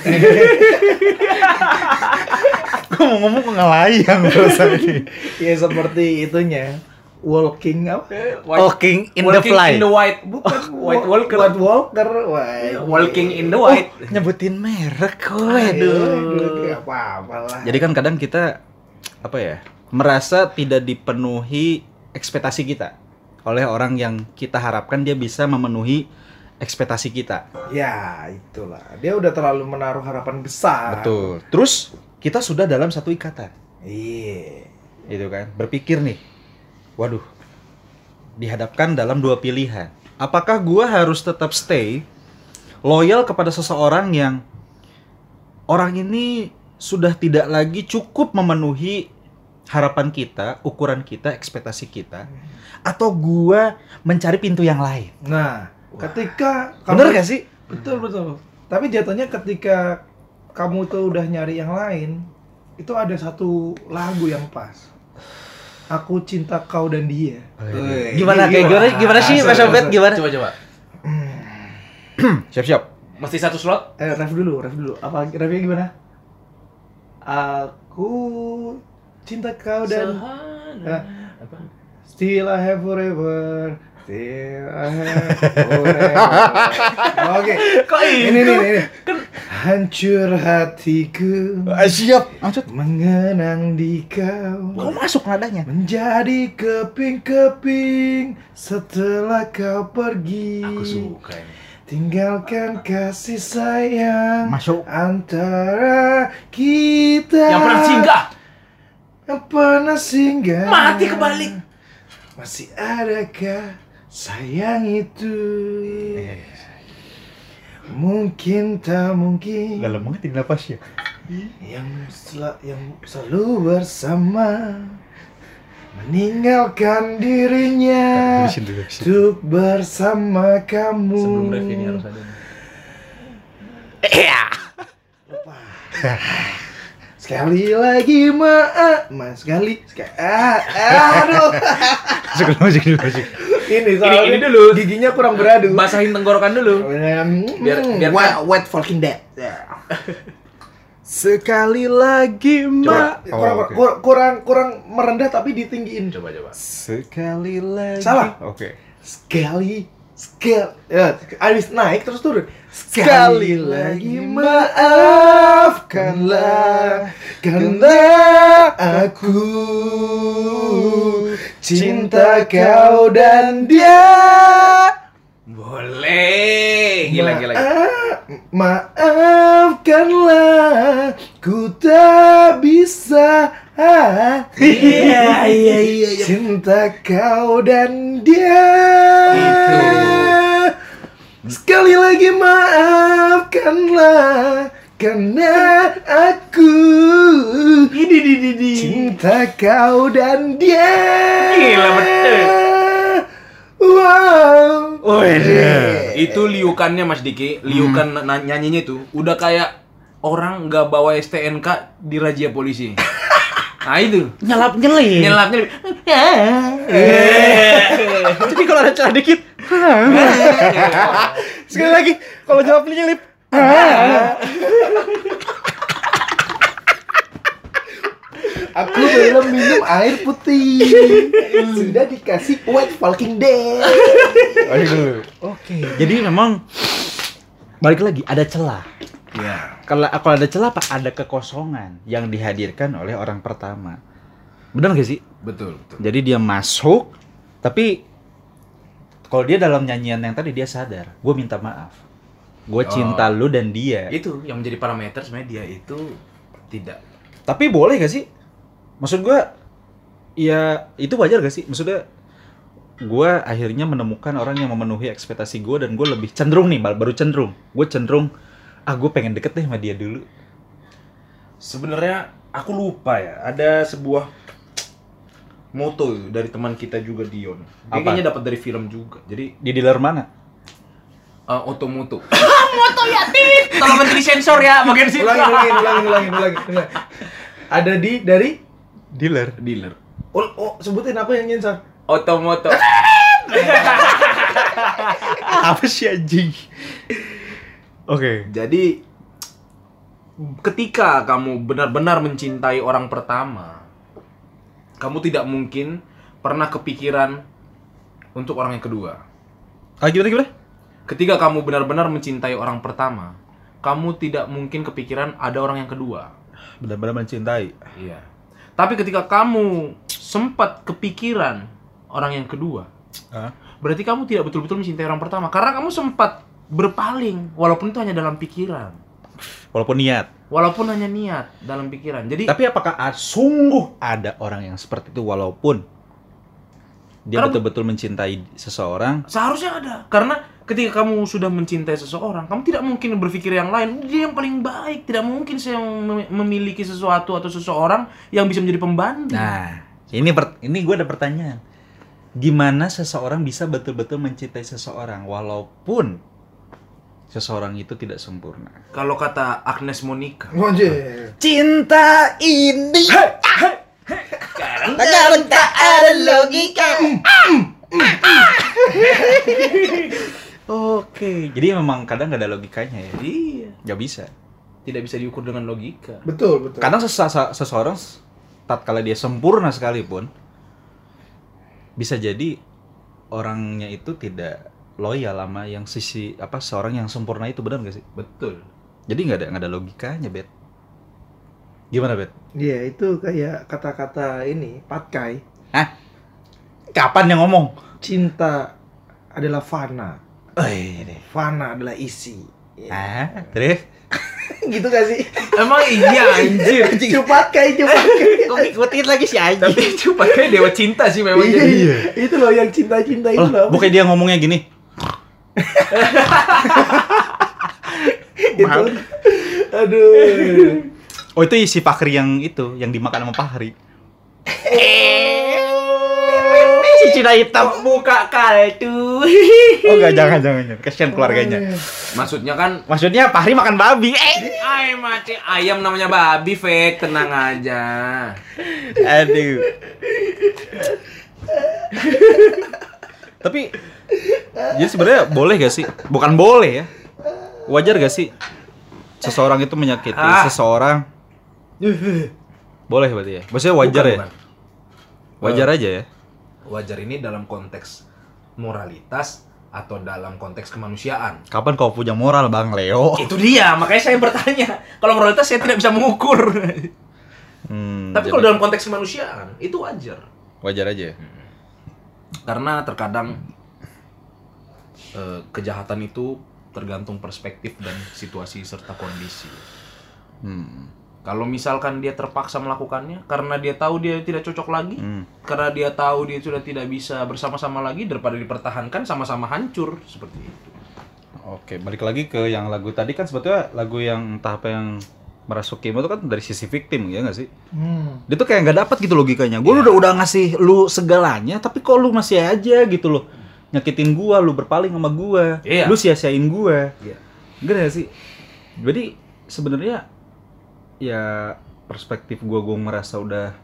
Gua 2.91 3.07
mau 3.07 3.19
ngomong 3.23 3.43
kok 3.47 3.55
ngelayang 3.55 4.21
terus 4.35 4.59
ini. 4.83 5.07
Ya 5.39 5.55
seperti 5.55 6.27
itunya. 6.27 6.75
Walking 7.21 7.87
apa? 7.87 8.43
White- 8.43 8.61
Walking 8.61 8.99
in 9.13 9.23
the 9.23 9.31
walking 9.31 9.53
fly. 9.53 9.71
in 9.71 9.81
the 9.81 9.89
white. 9.89 10.19
Bukan 10.23 10.61
White 10.73 11.07
walker. 11.07 11.37
White 11.37 11.59
walker. 11.59 12.07
Wah, 12.27 12.47
Walking 12.83 13.29
in 13.31 13.49
the 13.49 13.57
white. 13.57 13.93
Nyebutin 14.09 14.57
merek 14.57 15.21
kok. 15.23 15.37
Aduh, 15.39 16.73
apa-apa 16.75 17.37
lah. 17.45 17.61
Jadi 17.63 17.77
kan 17.77 17.93
kadang 17.93 18.17
kita 18.17 18.65
apa 19.21 19.37
ya 19.37 19.57
merasa 19.91 20.49
tidak 20.49 20.81
dipenuhi 20.83 21.85
ekspektasi 22.11 22.65
kita 22.65 22.97
oleh 23.43 23.65
orang 23.65 23.97
yang 23.97 24.15
kita 24.33 24.57
harapkan 24.57 25.01
dia 25.01 25.13
bisa 25.13 25.45
memenuhi 25.45 26.09
ekspektasi 26.57 27.09
kita. 27.09 27.49
Ya, 27.71 28.29
itulah. 28.29 28.85
Dia 28.99 29.17
udah 29.17 29.33
terlalu 29.33 29.65
menaruh 29.67 30.01
harapan 30.01 30.41
besar. 30.41 31.01
Betul. 31.01 31.41
Terus 31.49 31.97
kita 32.21 32.39
sudah 32.39 32.69
dalam 32.69 32.93
satu 32.93 33.09
ikatan, 33.09 33.49
Iya. 33.81 34.69
gitu 35.09 35.27
kan? 35.27 35.49
Berpikir 35.57 35.97
nih, 35.99 36.21
waduh, 37.01 37.25
dihadapkan 38.37 38.93
dalam 38.93 39.25
dua 39.25 39.41
pilihan. 39.41 39.89
Apakah 40.21 40.61
gua 40.61 40.85
harus 40.85 41.25
tetap 41.25 41.57
stay 41.57 42.05
loyal 42.85 43.25
kepada 43.25 43.49
seseorang 43.49 44.13
yang 44.13 44.45
orang 45.65 45.97
ini 45.97 46.53
sudah 46.77 47.17
tidak 47.17 47.49
lagi 47.49 47.89
cukup 47.89 48.37
memenuhi 48.37 49.09
harapan 49.73 50.13
kita, 50.13 50.61
ukuran 50.61 51.01
kita, 51.01 51.33
ekspektasi 51.33 51.89
kita, 51.89 52.29
atau 52.85 53.09
gua 53.17 53.81
mencari 54.05 54.37
pintu 54.37 54.61
yang 54.61 54.85
lain? 54.85 55.09
Nah, 55.25 55.73
ketika 55.97 56.77
Bener 56.85 57.17
gak 57.17 57.25
sih? 57.25 57.49
Betul 57.65 58.05
betul. 58.05 58.37
Tapi 58.69 58.93
jatuhnya 58.93 59.25
ketika 59.33 60.05
kamu 60.53 60.85
tuh 60.85 61.09
udah 61.09 61.25
nyari 61.25 61.65
yang 61.65 61.73
lain, 61.73 62.21
itu 62.77 62.93
ada 62.93 63.17
satu 63.17 63.73
lagu 63.89 64.29
yang 64.29 64.45
pas. 64.53 65.00
Aku 65.91 66.23
cinta 66.23 66.63
kau 66.71 66.87
dan 66.87 67.11
dia. 67.11 67.43
Wih, 67.59 68.15
Gimana 68.15 68.47
kayak 68.47 68.71
gimana 68.71 68.87
gimana 68.95 69.21
sih 69.27 69.43
Mas 69.43 69.59
Obet 69.59 69.91
gimana? 69.91 70.15
Coba 70.15 70.31
coba. 70.31 70.49
Siap-siap. 72.55 72.83
Mesti 73.19 73.37
satu 73.37 73.59
slot? 73.59 73.99
Eh, 73.99 74.15
ref 74.15 74.31
dulu, 74.31 74.63
ref 74.63 74.73
dulu. 74.73 74.95
Apa 75.03 75.27
refnya 75.27 75.61
gimana? 75.61 75.87
Aku 77.21 78.11
cinta 79.27 79.51
kau 79.59 79.85
dan 79.85 80.15
Sehana. 80.15 80.97
Apa? 81.43 81.57
Still 82.07 82.47
I 82.47 82.59
have 82.63 82.81
forever. 82.87 83.75
Still. 84.11 84.67
Oke. 87.39 87.55
Kok 87.87 88.01
Ini 88.03 88.35
nih, 88.35 88.43
ini, 88.43 88.55
ini. 88.75 88.83
Hancur 89.47 90.35
hatiku 90.35 91.63
siap. 91.87 92.27
Maksud 92.43 92.75
mengenang 92.75 93.79
di 93.79 94.03
kau. 94.11 94.75
kok 94.75 94.91
masuk 94.99 95.23
nadanya? 95.31 95.63
Menjadi 95.63 96.51
keping-keping 96.59 98.35
setelah 98.51 99.47
kau 99.47 99.87
pergi. 99.95 100.67
Aku 100.67 100.83
suka 100.83 101.39
ini. 101.39 101.55
Tinggalkan 101.87 102.83
kasih 102.83 103.39
sayang 103.39 104.51
Masuk. 104.51 104.83
antara 104.91 106.35
kita. 106.51 107.47
Yang 107.47 107.63
pernah 107.63 107.83
singgah. 107.87 108.23
Yang 109.23 109.41
pernah 109.47 109.99
singgah. 110.03 110.67
Mati 110.67 111.07
kebalik. 111.07 111.63
Masih 112.35 112.75
adakah 112.75 113.90
sayang 114.11 114.91
itu? 114.91 115.35
Mungkin 117.91 118.83
tak 118.83 119.15
mungkin 119.15 119.83
Dalam 119.83 120.03
banget 120.07 120.31
ini 120.31 120.35
napas 120.35 120.63
ya. 120.67 120.79
yang 121.63 121.87
sel 122.11 122.59
yang 122.67 122.99
selalu 123.07 123.71
bersama 123.71 124.79
meninggalkan 125.95 127.23
dirinya 127.23 128.47
untuk 128.51 129.39
bersama 129.47 130.59
kamu. 130.67 131.19
Sebelum 131.23 131.47
ref 131.55 131.67
ini 131.71 131.85
harus 131.87 132.03
ada. 132.03 132.19
nih. 132.19 132.39
Sekali 137.21 137.79
lagi 137.79 138.27
maaf, 138.35 139.07
mas 139.15 139.47
sekali, 139.47 139.87
sekali, 139.87 140.11
ah, 140.19 140.59
aduh. 141.23 141.51
Masuk 142.31 142.47
dulu, 142.47 142.59
masuk 142.59 142.83
dulu, 142.87 142.99
masuk. 143.07 143.27
Ini 143.73 143.93
soalnya 143.95 144.23
ini 144.27 144.37
dulu. 144.39 144.63
giginya 144.75 145.11
kurang 145.11 145.35
beradu. 145.35 145.71
Basahin 145.73 146.11
tenggorokan 146.11 146.53
dulu. 146.53 146.91
biar 146.91 147.79
biar- 147.97 148.11
wet, 148.11 148.33
wet 148.45 148.65
fucking 148.67 148.99
dead. 148.99 149.23
Sekali 151.03 151.91
lagi, 151.91 152.63
Coba, 152.63 153.19
Mbak. 153.19 153.27
kurang, 153.27 153.57
Oh, 153.57 153.61
oke. 153.61 153.73
kurang, 153.75 153.97
kurang 154.01 154.35
kurang 154.45 154.69
merendah 154.87 155.27
tapi 155.29 155.51
ditinggiin. 155.53 156.07
Coba 156.09 156.31
coba. 156.31 156.51
Sekali 156.53 157.59
lagi. 157.59 157.99
Salah. 157.99 158.39
Oke. 158.41 158.79
Sekali, 159.03 159.91
sekali, 160.13 160.71
ya, 160.87 161.19
habis 161.37 161.73
naik 161.73 162.07
terus 162.07 162.23
turun. 162.23 162.47
Sekali 162.71 163.59
lagi 163.59 164.23
maafkanlah 165.71 167.11
karena 167.43 167.99
aku 168.79 169.43
cinta 171.59 172.47
kau 172.47 173.11
dan 173.11 173.67
dia. 173.67 174.07
Boleh. 175.51 177.11
Gila 177.11 177.33
gila. 177.43 177.55
gila. 177.59 177.75
Maaf- 178.55 178.95
Maafkanlah, 179.71 181.15
ku 181.43 181.71
tak 181.79 182.61
bisa. 182.63 183.51
Iya 184.61 185.47
iya 185.49 185.79
iya. 185.81 186.11
Cinta 186.27 186.91
kau 187.03 187.65
dan 187.65 188.21
dia. 188.23 188.67
Itu. 189.35 190.20
Sekali 191.51 191.99
lagi 191.99 192.31
maafkanlah 192.31 194.15
karena 194.95 195.91
aku 196.07 196.75
Ini 197.91 198.19
di 198.23 198.35
di 198.39 198.53
di. 198.55 198.71
cinta 198.73 199.51
kau 199.59 200.07
dan 200.09 200.55
dia. 200.55 200.95
Gila, 201.51 201.89
betul. 201.99 202.39
Wow. 203.81 205.19
Itu 206.15 206.47
liukannya 206.47 207.03
Mas 207.03 207.21
Diki, 207.21 207.59
liukan 207.61 208.23
na- 208.23 208.39
nyanyinya 208.39 208.81
itu 208.81 209.03
udah 209.11 209.35
kayak 209.35 209.83
orang 210.21 210.71
nggak 210.71 210.87
bawa 210.87 211.17
STNK 211.17 211.67
di 211.99 212.17
razia 212.17 212.51
polisi. 212.51 212.95
Nah 213.81 213.97
itu 213.97 214.29
Nyelap 214.45 214.77
nyelip. 214.77 215.25
nyelapnya 215.25 215.65
Jadi 218.45 218.63
kalau 218.63 218.81
ada 218.85 218.93
celah 218.93 219.09
dikit. 219.11 219.41
Sekali 221.71 221.91
lagi, 221.91 222.13
kalau 222.47 222.63
nyelap 222.63 222.87
nyelip. 222.87 223.21
Aku 228.71 229.03
belum 229.03 229.51
minum 229.51 229.83
air 229.83 230.23
putih. 230.23 230.87
Sudah 231.75 232.07
dikasih 232.07 232.63
wet 232.71 232.95
fucking 232.97 233.43
day. 233.43 233.83
Oke. 235.43 235.79
Jadi 235.99 236.23
memang 236.23 236.63
balik 237.83 238.01
lagi 238.07 238.23
ada 238.27 238.47
celah. 238.47 238.87
ya 239.35 239.83
Kalau 239.87 240.07
kalau 240.07 240.35
ada 240.39 240.47
celah 240.47 240.71
apa 240.71 240.83
ada 240.91 241.11
kekosongan 241.11 241.99
yang 242.07 242.31
dihadirkan 242.31 242.95
oleh 242.95 243.19
orang 243.19 243.43
pertama. 243.43 243.99
Benar 244.71 244.95
gak 244.95 245.07
sih? 245.07 245.19
betul 245.43 245.75
betul. 245.83 245.99
Jadi 245.99 246.19
dia 246.31 246.39
masuk, 246.39 247.11
tapi 247.65 248.05
kalau 249.31 249.47
dia 249.47 249.63
dalam 249.63 249.87
nyanyian 249.87 250.19
yang 250.19 250.35
tadi 250.35 250.51
dia 250.51 250.67
sadar, 250.67 251.15
gue 251.15 251.35
minta 251.39 251.55
maaf, 251.63 251.95
gue 252.67 252.83
cinta 252.91 253.31
Oh. 253.31 253.35
lu 253.39 253.47
dan 253.47 253.71
dia. 253.71 254.11
Itu 254.11 254.43
yang 254.43 254.59
menjadi 254.59 254.77
parameter 254.77 255.23
sebenarnya 255.23 255.49
dia 255.49 255.63
itu 255.65 255.99
tidak 256.67 256.99
Tapi 257.47 257.71
boleh 257.71 257.99
gak 257.99 258.11
sih? 258.11 258.27
Maksud 258.99 259.23
gue, 259.23 259.39
ya 260.39 260.91
itu 260.99 261.15
wajar 261.15 261.41
gak 261.41 261.55
sih? 261.55 261.65
Maksudnya 261.67 262.07
gue 263.01 263.31
akhirnya 263.43 263.89
menemukan 263.89 264.37
orang 264.37 264.61
yang 264.61 264.71
memenuhi 264.71 265.09
ekspektasi 265.09 265.65
gue 265.65 265.87
dan 265.87 265.97
gue 265.97 266.07
lebih 266.11 266.31
cenderung 266.35 266.69
nih, 266.69 266.79
baru 266.83 267.15
cenderung. 267.17 267.57
Gue 267.73 267.87
cenderung, 267.89 268.29
ah 268.85 268.95
gue 268.95 269.11
pengen 269.15 269.35
deket 269.35 269.57
deh 269.57 269.65
sama 269.65 269.81
dia 269.81 269.97
dulu. 269.97 270.27
Sebenarnya 271.59 272.35
aku 272.51 272.71
lupa 272.73 273.19
ya, 273.19 273.41
ada 273.47 273.85
sebuah 273.87 274.27
moto 275.71 276.15
dari 276.31 276.49
teman 276.51 276.75
kita 276.75 276.99
juga 277.03 277.23
Dion. 277.27 277.63
Dia 277.63 277.99
Apa? 277.99 278.11
kayaknya 278.11 278.25
dapat 278.35 278.43
dari 278.43 278.59
film 278.59 278.91
juga. 278.91 279.23
Jadi 279.27 279.59
Di 279.59 279.71
dealer 279.71 279.99
mana? 280.03 280.41
uh, 281.51 281.63
otomoto. 281.67 282.23
moto 282.79 283.03
ya, 283.11 283.27
tit. 283.35 283.75
Tolong 283.75 283.99
menteri 283.99 284.23
sensor 284.23 284.63
ya, 284.63 284.87
bagian 284.87 285.11
situ. 285.11 285.27
Ulangi, 285.27 285.43
ulangi, 285.51 285.71
ulangi, 285.75 286.07
ulangi, 286.07 286.29
ulangi, 286.31 286.59
ulangi. 286.71 286.91
Ada 287.71 287.93
di 287.99 288.13
dari 288.23 288.51
Dealer. 289.11 289.59
Dealer. 289.59 289.99
oh, 290.31 290.47
oh 290.55 290.73
sebutin 290.79 291.19
apa 291.19 291.35
yang 291.35 291.51
nyensor? 291.51 291.83
Otomoto. 292.07 292.71
Apa 295.71 295.85
sih 295.91 296.07
anjing? 296.07 296.55
Oke. 298.07 298.47
Jadi 298.55 299.03
ketika 300.63 301.27
kamu 301.27 301.67
benar-benar 301.67 302.23
mencintai 302.23 302.79
orang 302.79 303.11
pertama, 303.11 303.80
kamu 305.01 305.25
tidak 305.25 305.49
mungkin 305.49 306.05
pernah 306.45 306.69
kepikiran 306.69 307.41
untuk 308.37 308.61
orang 308.61 308.77
yang 308.77 308.85
kedua. 308.85 309.25
Ah 309.97 310.13
gimana 310.13 310.29
gimana? 310.29 310.51
Ketika 311.09 311.41
kamu 311.41 311.65
benar-benar 311.65 312.07
mencintai 312.13 312.55
orang 312.55 312.85
pertama, 312.85 313.35
kamu 313.81 314.21
tidak 314.21 314.47
mungkin 314.47 314.85
kepikiran 314.85 315.41
ada 315.41 315.59
orang 315.59 315.83
yang 315.83 315.91
kedua. 315.91 316.37
Benar-benar 316.79 317.25
mencintai. 317.25 317.73
Iya. 317.99 318.21
Tapi 318.77 318.95
ketika 318.95 319.27
kamu 319.27 319.97
sempat 320.07 320.85
kepikiran 320.87 321.67
orang 322.13 322.37
yang 322.37 322.47
kedua, 322.47 322.87
Ah. 323.35 323.51
berarti 323.83 324.07
kamu 324.07 324.29
tidak 324.29 324.47
betul-betul 324.47 324.79
mencintai 324.79 325.09
orang 325.09 325.19
pertama 325.19 325.51
karena 325.51 325.75
kamu 325.75 325.91
sempat 325.91 326.47
berpaling 326.71 327.51
walaupun 327.59 327.91
itu 327.91 327.99
hanya 327.99 328.15
dalam 328.15 328.39
pikiran. 328.39 328.95
Walaupun 329.75 329.99
niat. 329.99 330.40
Walaupun 330.51 330.91
hanya 330.91 331.07
niat 331.07 331.63
dalam 331.63 331.87
pikiran. 331.87 332.27
Jadi 332.27 332.51
Tapi 332.51 332.67
apakah 332.67 332.99
sungguh 333.15 334.03
ada 334.03 334.35
orang 334.43 334.67
yang 334.67 334.77
seperti 334.77 335.15
itu 335.15 335.23
walaupun 335.23 335.87
dia 337.23 337.39
betul-betul 337.39 337.85
mencintai 337.87 338.59
seseorang? 338.59 339.29
seharusnya 339.29 339.77
ada 339.77 339.95
karena 340.09 340.41
ketika 340.65 341.03
kamu 341.03 341.23
sudah 341.27 341.51
mencintai 341.51 341.95
seseorang, 341.95 342.47
kamu 342.47 342.61
tidak 342.63 342.83
mungkin 342.83 343.19
berpikir 343.19 343.55
yang 343.55 343.71
lain. 343.71 344.07
Dia 344.07 344.27
yang 344.27 344.35
paling 344.35 344.63
baik. 344.63 345.07
Tidak 345.07 345.23
mungkin 345.23 345.59
saya 345.59 345.79
mem- 345.79 346.31
memiliki 346.31 346.87
sesuatu 346.87 347.35
atau 347.35 347.51
seseorang 347.51 348.07
yang 348.31 348.47
bisa 348.47 348.63
menjadi 348.63 348.79
pembanding. 348.79 349.35
Nah, 349.35 349.83
ini 350.11 350.31
per- 350.31 350.59
ini 350.63 350.79
gue 350.83 350.95
ada 350.95 351.07
pertanyaan. 351.07 351.59
Gimana 352.31 352.87
seseorang 352.87 353.43
bisa 353.43 353.67
betul-betul 353.67 354.23
mencintai 354.23 354.63
seseorang 354.63 355.27
walaupun 355.27 356.23
seseorang 357.31 357.75
itu 357.75 357.95
tidak 357.95 358.19
sempurna? 358.19 358.71
Kalau 358.91 359.15
kata 359.15 359.63
Agnes 359.63 360.03
Monica, 360.03 360.51
Anjir. 360.51 361.31
Cinta 361.39 362.35
ini 362.39 363.07
sekarang 363.07 364.99
tak 365.47 365.69
ada 365.73 366.11
logika. 366.19 366.89
Oke, 370.71 371.51
jadi 371.51 371.75
memang 371.75 372.05
kadang 372.05 372.31
nggak 372.31 372.39
ada 372.39 372.49
logikanya 372.49 372.99
ya. 373.01 373.11
iya, 373.21 373.69
Nggak 373.83 373.99
bisa. 373.99 374.25
tidak 374.81 375.05
bisa 375.05 375.17
diukur 375.17 375.43
dengan 375.43 375.63
logika. 375.63 376.19
Betul, 376.23 376.59
betul. 376.65 376.79
Kadang 376.81 377.01
sesa- 377.01 377.29
se- 377.29 377.53
seseorang 377.53 377.95
tatkala 378.65 379.01
dia 379.01 379.13
sempurna 379.13 379.69
sekalipun 379.69 380.25
bisa 381.93 382.15
jadi 382.15 382.57
orangnya 383.29 383.87
itu 383.87 384.15
tidak 384.15 384.70
loyal 385.01 385.41
sama 385.41 385.65
yang 385.65 385.89
sisi 385.89 386.37
apa 386.37 386.61
seorang 386.61 387.01
yang 387.01 387.09
sempurna 387.09 387.49
itu 387.49 387.65
benar 387.65 387.81
nggak 387.81 387.97
sih? 387.97 388.05
Betul. 388.13 388.61
Jadi 389.09 389.21
nggak 389.25 389.39
ada 389.41 389.47
nggak 389.49 389.63
ada 389.65 389.71
logikanya 389.73 390.29
bet. 390.29 390.47
Gimana 391.89 392.15
bet? 392.15 392.31
Iya, 392.53 392.87
itu 392.87 393.19
kayak 393.19 393.67
kata-kata 393.67 394.45
ini, 394.47 394.79
patkai. 394.85 395.43
Kapan 396.91 397.35
yang 397.35 397.41
ngomong? 397.43 397.75
Cinta 397.99 398.75
adalah 399.31 399.63
fana. 399.63 400.19
Oh, 400.55 400.67
ini. 400.67 401.15
Fana 401.31 401.79
adalah 401.79 401.95
isi. 401.95 402.43
Ya. 402.75 402.91
Ah, 402.91 403.27
terus? 403.55 403.87
gitu 404.75 404.87
gak 404.87 405.07
sih? 405.07 405.23
Emang 405.55 405.79
iya 405.87 406.25
anjir. 406.35 406.83
Cupatkai, 407.15 407.79
cupatkai. 407.79 408.51
Kok 408.51 408.59
ngikutin 408.67 409.07
lagi 409.07 409.27
si 409.27 409.39
Aji? 409.39 409.63
Tapi 409.63 409.83
cuma 409.95 410.27
kayak 410.27 410.51
dewa 410.51 410.71
cinta 410.75 411.07
sih 411.07 411.23
memang 411.23 411.47
Iya, 411.47 411.55
jadi. 411.55 411.75
iya. 411.75 411.97
Itu 412.27 412.35
loh 412.43 412.51
yang 412.51 412.71
cinta-cinta 412.71 413.31
itu 413.31 413.47
loh. 413.47 413.71
bukannya 413.71 413.95
dia 413.95 414.03
ngomongnya 414.03 414.39
gini. 414.39 414.67
Itu. 418.61 418.83
Aduh. 419.71 420.91
Oh 421.39 421.43
itu 421.47 421.55
si 421.71 421.79
Fakri 421.79 422.19
yang 422.19 422.43
itu, 422.43 422.75
yang 422.77 422.91
dimakan 422.91 423.31
sama 423.31 423.35
Fahri. 423.37 423.71
si 427.01 427.07
Cina 427.15 427.33
hitam. 427.33 427.81
Buka 427.87 428.29
kaldu. 428.29 429.25
Oh 429.87 429.95
enggak, 429.97 430.13
jangan, 430.13 430.39
jangan, 430.43 430.63
jangan. 430.69 430.83
Kasihan 430.83 431.11
keluarganya. 431.15 431.59
Maksudnya 432.19 432.55
kan 432.59 432.83
Maksudnya 432.85 433.31
Fahri 433.31 433.55
makan 433.55 433.79
babi. 433.79 434.13
Eh. 434.13 434.37
Ay 434.61 434.99
mati 434.99 435.39
ayam 435.39 435.81
namanya 435.81 436.11
babi 436.11 436.59
fake 436.59 437.07
tenang 437.07 437.31
aja. 437.31 437.83
Aduh. 439.01 439.63
Tapi 443.41 443.73
jadi 444.53 444.85
sebenarnya 444.85 445.21
boleh 445.27 445.57
gak 445.57 445.73
sih? 445.73 445.85
Bukan 446.07 446.37
boleh 446.37 446.71
ya. 446.71 446.85
Wajar 447.67 447.97
gak 447.97 448.13
sih 448.13 448.29
seseorang 449.19 449.61
itu 449.61 449.75
menyakiti 449.75 450.17
Ah. 450.17 450.45
seseorang? 450.45 451.05
Boleh 452.87 453.09
berarti 453.09 453.33
ya. 453.39 453.43
Maksudnya 453.49 453.77
wajar 453.77 454.05
Bukan, 454.05 454.13
ya? 454.13 454.19
bukan. 454.19 454.31
Wajar 455.41 455.67
aja 455.71 455.89
ya. 455.89 456.03
Wajar 456.67 456.99
ini 457.01 457.17
dalam 457.19 457.45
konteks 457.45 458.05
moralitas 458.55 459.49
atau 459.71 460.03
dalam 460.03 460.35
konteks 460.37 460.69
kemanusiaan. 460.69 461.47
Kapan 461.47 461.79
kau 461.79 461.95
punya 461.95 462.13
moral, 462.13 462.51
Bang 462.51 462.75
Leo? 462.75 463.15
Itu 463.17 463.39
dia, 463.39 463.73
makanya 463.79 464.03
saya 464.03 464.19
bertanya. 464.19 464.83
Kalau 464.99 465.15
moralitas 465.15 465.47
saya 465.47 465.63
tidak 465.63 465.79
bisa 465.79 465.89
mengukur. 465.89 466.51
Hmm, 467.71 468.11
Tapi 468.11 468.27
kalau 468.29 468.43
dalam 468.43 468.59
konteks 468.59 468.85
kemanusiaan 468.85 469.55
itu 469.57 469.79
wajar. 469.79 470.19
wajar 470.61 470.91
aja 470.91 471.05
ya. 471.09 471.17
Karena 472.47 472.83
terkadang 472.87 473.39
eh, 475.17 475.41
kejahatan 475.51 476.07
itu 476.07 476.39
tergantung 476.71 477.19
perspektif 477.19 477.75
dan 477.83 477.95
situasi 478.15 478.63
serta 478.63 478.95
kondisi. 478.95 479.51
Hmm. 480.41 480.87
Kalau 481.21 481.45
misalkan 481.45 482.01
dia 482.01 482.17
terpaksa 482.17 482.57
melakukannya 482.65 483.29
karena 483.29 483.61
dia 483.61 483.77
tahu 483.77 484.01
dia 484.01 484.25
tidak 484.25 484.41
cocok 484.41 484.69
lagi, 484.73 484.97
Hmm. 484.97 485.29
karena 485.45 485.69
dia 485.69 485.93
tahu 485.93 486.25
dia 486.25 486.41
sudah 486.41 486.65
tidak 486.65 486.89
bisa 486.89 487.21
bersama-sama 487.29 487.85
lagi 487.85 488.09
daripada 488.09 488.41
dipertahankan 488.41 489.05
sama-sama 489.05 489.45
hancur 489.45 490.01
seperti 490.09 490.41
itu. 490.41 490.69
Oke, 491.45 491.77
balik 491.83 492.01
lagi 492.01 492.31
ke 492.31 492.49
yang 492.49 492.73
lagu 492.73 492.95
tadi 492.95 493.13
kan 493.13 493.27
sebetulnya 493.29 493.69
lagu 493.77 493.99
yang 494.01 494.41
entah 494.41 494.57
apa 494.57 494.69
yang 494.71 494.87
merasuki 495.51 495.91
itu 495.91 496.07
kan 496.07 496.23
dari 496.23 496.39
sisi 496.39 496.71
victim 496.71 497.11
ya 497.11 497.27
nggak 497.27 497.35
sih? 497.35 497.51
Hmm. 497.75 498.23
Dia 498.31 498.39
tuh 498.39 498.47
kayak 498.47 498.71
nggak 498.71 498.79
dapat 498.87 498.97
gitu 499.03 499.19
logikanya. 499.19 499.59
Gue 499.59 499.83
udah 499.83 499.91
udah 499.91 500.13
ngasih 500.23 500.55
lu 500.63 500.87
segalanya, 500.87 501.59
tapi 501.59 501.83
kok 501.83 501.99
lu 501.99 502.15
masih 502.15 502.39
aja 502.39 502.87
gitu 502.87 503.11
loh 503.11 503.27
nyakitin 503.71 504.19
gua, 504.19 504.43
lu 504.43 504.51
berpaling 504.51 504.91
sama 504.91 505.11
gua, 505.11 505.63
Iya. 505.63 505.87
lu 505.87 505.95
sia-siain 505.95 506.43
gua. 506.51 506.91
Iya. 507.03 507.17
Gak 507.63 507.75
gak 507.79 507.93
sih? 507.95 508.07
Jadi 508.83 509.15
sebenarnya 509.47 510.11
ya 510.99 511.55
perspektif 511.87 512.43
gua 512.43 512.61
gua 512.63 512.77
merasa 512.79 513.19
udah 513.23 513.55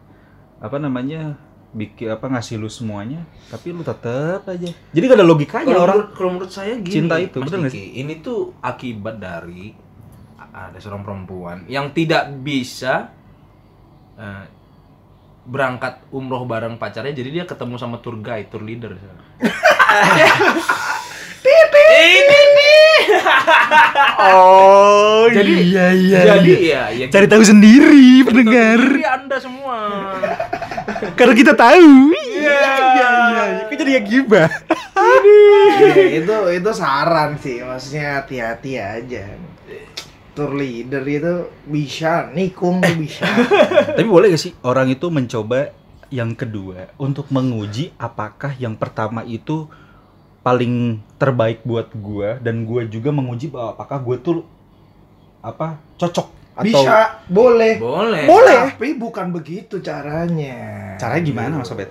apa 0.62 0.76
namanya 0.80 1.36
bikin 1.76 2.08
apa 2.08 2.30
ngasih 2.32 2.56
lu 2.56 2.70
semuanya, 2.70 3.20
tapi 3.52 3.74
lu 3.74 3.82
tetap 3.84 4.46
aja. 4.48 4.70
Jadi 4.72 5.04
gak 5.04 5.18
ada 5.18 5.26
logikanya 5.26 5.74
Kalau 5.74 5.84
orang. 5.84 5.96
menurut, 6.00 6.10
kalau 6.16 6.30
menurut 6.38 6.52
saya 6.54 6.72
gini, 6.80 6.94
cinta 7.04 7.20
itu, 7.20 7.36
nggak 7.42 7.68
Diki, 7.68 7.84
ini 8.00 8.14
tuh 8.24 8.56
akibat 8.64 9.20
dari 9.20 9.76
ada 10.56 10.80
seorang 10.80 11.04
perempuan 11.04 11.68
yang 11.68 11.92
tidak 11.92 12.32
bisa 12.40 13.12
eh, 14.16 14.44
berangkat 15.44 16.00
umroh 16.10 16.48
bareng 16.48 16.80
pacarnya, 16.80 17.12
jadi 17.12 17.28
dia 17.30 17.44
ketemu 17.44 17.76
sama 17.76 18.00
tour 18.00 18.16
guide, 18.18 18.48
tour 18.48 18.64
leader. 18.64 18.96
ini 21.96 22.40
nih. 22.56 22.98
Oh, 24.18 25.28
Jadi 25.36 25.52
iya 25.70 25.86
iya. 25.92 26.20
jadi 26.36 26.52
iya. 26.58 26.82
ya, 26.94 27.06
ya 27.06 27.06
Cari 27.10 27.26
tahu 27.26 27.42
sendiri 27.42 27.86
Cari 27.86 28.22
tahu 28.22 28.28
pendengar. 28.30 28.78
sendiri 28.80 29.06
Anda 29.06 29.36
semua. 29.38 29.78
Karena 31.18 31.34
kita 31.34 31.52
tahu. 31.54 32.14
Iya. 32.14 32.60
iya 32.96 33.08
iya. 33.30 33.44
Kok 33.68 33.74
jadi 33.76 33.92
yang 34.00 34.06
gibah? 34.06 34.48
Iya, 35.76 36.22
itu 36.22 36.36
itu 36.56 36.70
saran 36.72 37.36
sih, 37.42 37.60
maksudnya 37.62 38.22
hati-hati 38.22 38.72
aja. 38.78 39.24
Tour 40.36 40.52
leader 40.52 41.00
itu 41.08 41.48
bisa, 41.64 42.28
nikung 42.36 42.84
tuh 42.84 42.92
bisa. 43.00 43.24
Tapi 43.96 44.04
boleh 44.04 44.36
gak 44.36 44.42
sih 44.44 44.52
orang 44.60 44.92
itu 44.92 45.08
mencoba 45.08 45.72
yang 46.12 46.36
kedua 46.36 46.92
untuk 47.00 47.32
menguji 47.32 47.96
apakah 47.96 48.52
yang 48.60 48.76
pertama 48.76 49.24
itu 49.24 49.64
paling 50.44 51.00
terbaik 51.16 51.64
buat 51.64 51.88
gua 51.96 52.36
dan 52.38 52.68
gua 52.68 52.84
juga 52.84 53.10
menguji 53.10 53.48
bahwa 53.48 53.74
apakah 53.74 53.98
gua 53.98 54.16
tuh 54.20 54.44
apa 55.40 55.80
cocok 55.96 56.28
atau 56.56 56.64
Bisa, 56.64 57.20
boleh. 57.28 57.76
Boleh. 57.76 58.24
Boleh. 58.24 58.60
Tapi 58.72 58.96
bukan 58.96 59.28
begitu 59.28 59.80
caranya. 59.84 60.96
caranya 60.96 61.22
gimana 61.24 61.52
Mas 61.60 61.68
Obet? 61.68 61.88